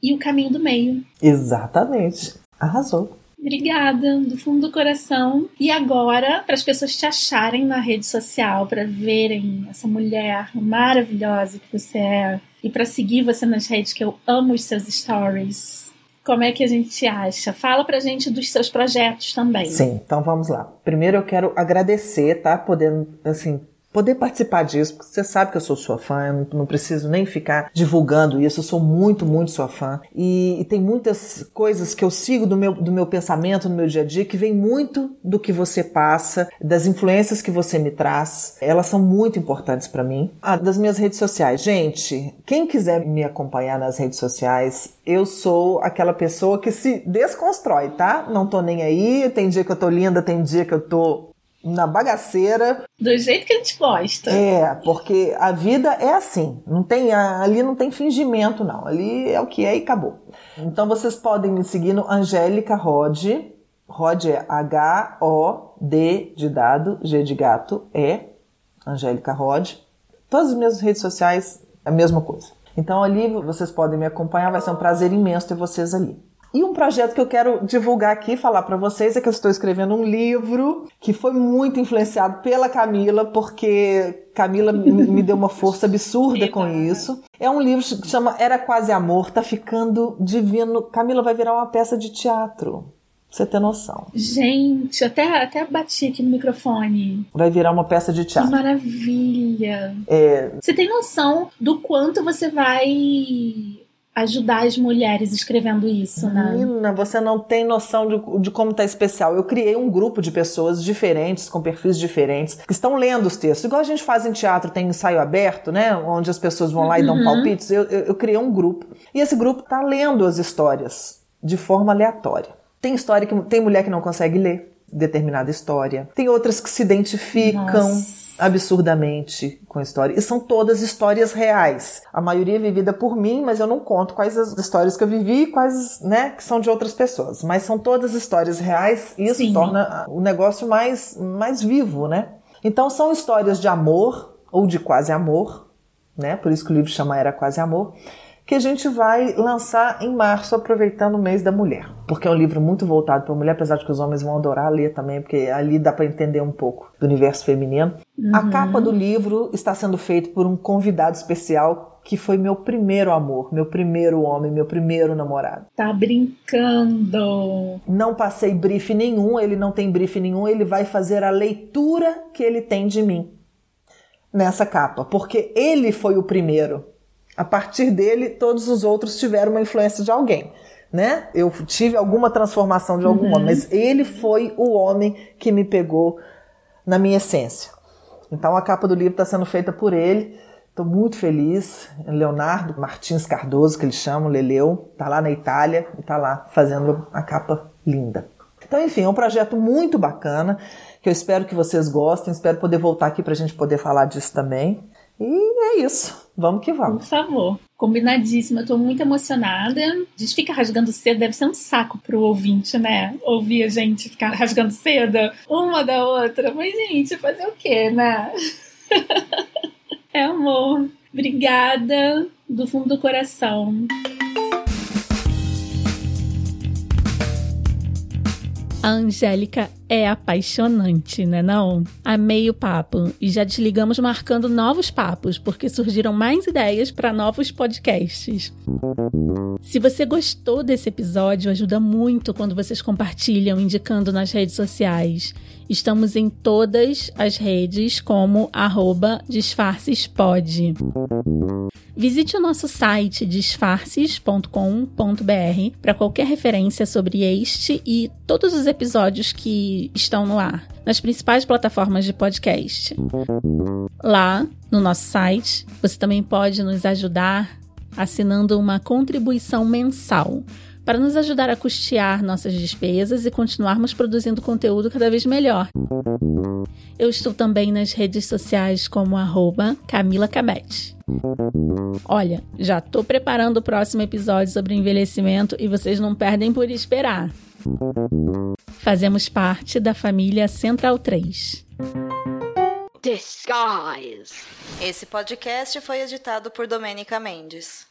[0.06, 1.04] e o caminho do meio.
[1.22, 2.36] Exatamente.
[2.60, 3.18] Arrasou.
[3.40, 5.48] Obrigada, do fundo do coração.
[5.60, 11.60] E agora, para as pessoas te acharem na rede social, para verem essa mulher maravilhosa
[11.60, 15.94] que você é, e para seguir você nas redes, que eu amo os seus stories.
[16.24, 17.54] Como é que a gente te acha?
[17.54, 19.68] Fala pra gente dos seus projetos também.
[19.68, 20.64] Sim, então vamos lá.
[20.84, 22.58] Primeiro eu quero agradecer, tá?
[22.58, 23.62] Podendo, assim,
[23.96, 27.26] poder participar disso, porque você sabe que eu sou sua fã, eu não, preciso nem
[27.26, 30.02] ficar divulgando isso, eu sou muito, muito sua fã.
[30.14, 33.88] E, e tem muitas coisas que eu sigo do meu, do meu pensamento, no meu
[33.88, 37.90] dia a dia, que vem muito do que você passa, das influências que você me
[37.90, 38.58] traz.
[38.60, 40.30] Elas são muito importantes para mim.
[40.42, 41.62] Ah, das minhas redes sociais.
[41.62, 47.92] Gente, quem quiser me acompanhar nas redes sociais, eu sou aquela pessoa que se desconstrói,
[47.92, 48.28] tá?
[48.30, 51.30] Não tô nem aí, tem dia que eu tô linda, tem dia que eu tô
[51.66, 52.84] na bagaceira.
[53.00, 54.30] Do jeito que a gente gosta.
[54.30, 56.62] É, porque a vida é assim.
[56.68, 58.86] Não tem ali não tem fingimento não.
[58.86, 60.20] Ali é o que é e acabou.
[60.58, 63.26] Então vocês podem me seguir no Angélica Rod.
[63.88, 68.20] Rod é H O D de dado, G de gato, E.
[68.86, 69.74] Angélica Rod.
[70.30, 72.48] Todas as minhas redes sociais é a mesma coisa.
[72.78, 76.22] Então ali vocês podem me acompanhar, vai ser um prazer imenso ter vocês ali.
[76.56, 79.52] E um projeto que eu quero divulgar aqui, falar para vocês, é que eu estou
[79.52, 85.86] escrevendo um livro que foi muito influenciado pela Camila, porque Camila me deu uma força
[85.86, 87.22] absurda com isso.
[87.38, 90.82] É um livro que chama Era Quase Amor, tá ficando divino.
[90.84, 92.86] Camila vai virar uma peça de teatro.
[93.28, 94.08] Pra você ter noção.
[94.14, 97.28] Gente, até, até bati aqui no microfone.
[97.34, 98.50] Vai virar uma peça de Que teatro.
[98.52, 99.94] maravilha.
[100.08, 102.86] É, Você tem noção do quanto você vai
[104.16, 106.54] ajudar as mulheres escrevendo isso, né?
[106.56, 109.36] Menina, você não tem noção de, de como tá especial.
[109.36, 113.66] Eu criei um grupo de pessoas diferentes, com perfis diferentes, que estão lendo os textos.
[113.66, 115.96] Igual a gente faz em teatro, tem ensaio aberto, né?
[115.98, 117.24] Onde as pessoas vão lá e dão Uhum.
[117.26, 117.70] palpites.
[117.70, 118.86] Eu, eu, eu criei um grupo.
[119.14, 122.50] E esse grupo tá lendo as histórias de forma aleatória.
[122.80, 126.08] Tem história que tem mulher que não consegue ler determinada história.
[126.16, 128.25] Tem outras que se identificam Nossa.
[128.38, 130.18] Absurdamente com história.
[130.18, 132.02] E são todas histórias reais.
[132.12, 135.08] A maioria é vivida por mim, mas eu não conto quais as histórias que eu
[135.08, 137.44] vivi e quais, né, que são de outras pessoas.
[137.44, 139.54] Mas são todas histórias reais e isso Sim.
[139.54, 142.30] torna o negócio mais, mais vivo, né?
[142.64, 145.68] Então são histórias de amor ou de quase amor,
[146.18, 146.36] né?
[146.36, 147.94] Por isso que o livro chama Era Quase Amor,
[148.46, 151.90] que a gente vai lançar em março, aproveitando o mês da mulher.
[152.08, 154.38] Porque é um livro muito voltado para a mulher, apesar de que os homens vão
[154.38, 157.94] adorar ler também, porque ali dá para entender um pouco do universo feminino.
[158.18, 158.36] Uhum.
[158.36, 163.12] A capa do livro está sendo feita por um convidado especial que foi meu primeiro
[163.12, 165.66] amor, meu primeiro homem, meu primeiro namorado.
[165.76, 167.82] Tá brincando.
[167.88, 172.44] Não passei brief nenhum, ele não tem brief nenhum, ele vai fazer a leitura que
[172.44, 173.32] ele tem de mim
[174.32, 176.95] nessa capa, porque ele foi o primeiro.
[177.36, 180.52] A partir dele, todos os outros tiveram uma influência de alguém.
[180.92, 181.28] Né?
[181.34, 183.34] Eu tive alguma transformação de algum uhum.
[183.34, 186.20] homem, mas ele foi o homem que me pegou
[186.86, 187.72] na minha essência.
[188.32, 190.40] Então a capa do livro está sendo feita por ele
[190.76, 191.90] Estou muito feliz.
[192.06, 197.08] Leonardo Martins Cardoso, que eles chamam, Leleu, está lá na Itália e está lá fazendo
[197.14, 198.28] a capa linda.
[198.62, 200.58] Então, enfim, é um projeto muito bacana
[201.02, 202.34] que eu espero que vocês gostem.
[202.34, 204.84] Espero poder voltar aqui para a gente poder falar disso também.
[205.20, 206.30] E é isso.
[206.38, 207.04] Vamos que vamos.
[207.04, 207.60] Por favor.
[207.78, 208.62] Combinadíssima.
[208.62, 209.82] Eu tô muito emocionada.
[209.82, 213.18] A gente fica rasgando cedo, deve ser um saco pro ouvinte, né?
[213.24, 215.18] Ouvir a gente ficar rasgando cedo,
[215.50, 216.54] uma da outra.
[216.54, 218.32] Mas, gente, fazer o quê, né?
[220.14, 220.90] É amor.
[221.12, 223.86] Obrigada do fundo do coração.
[228.82, 231.84] A Angélica é apaixonante, né não?
[232.04, 237.52] Amei o papo e já desligamos marcando novos papos, porque surgiram mais ideias para novos
[237.52, 238.54] podcasts.
[239.62, 245.34] Se você gostou desse episódio, ajuda muito quando vocês compartilham, indicando nas redes sociais.
[245.70, 248.50] Estamos em todas as redes como
[249.28, 250.74] disfarcespod.
[251.96, 259.90] Visite o nosso site disfarces.com.br para qualquer referência sobre este e todos os episódios que
[259.96, 262.96] estão no ar, nas principais plataformas de podcast.
[264.04, 267.58] Lá, no nosso site, você também pode nos ajudar
[267.96, 270.44] assinando uma contribuição mensal
[270.86, 275.68] para nos ajudar a custear nossas despesas e continuarmos produzindo conteúdo cada vez melhor.
[276.98, 280.96] Eu estou também nas redes sociais como arroba Camila Cabete.
[282.06, 287.32] Olha, já estou preparando o próximo episódio sobre envelhecimento e vocês não perdem por esperar.
[288.68, 291.66] Fazemos parte da família Central 3.
[293.02, 294.34] Disguise.
[294.82, 297.88] Esse podcast foi editado por Domênica Mendes.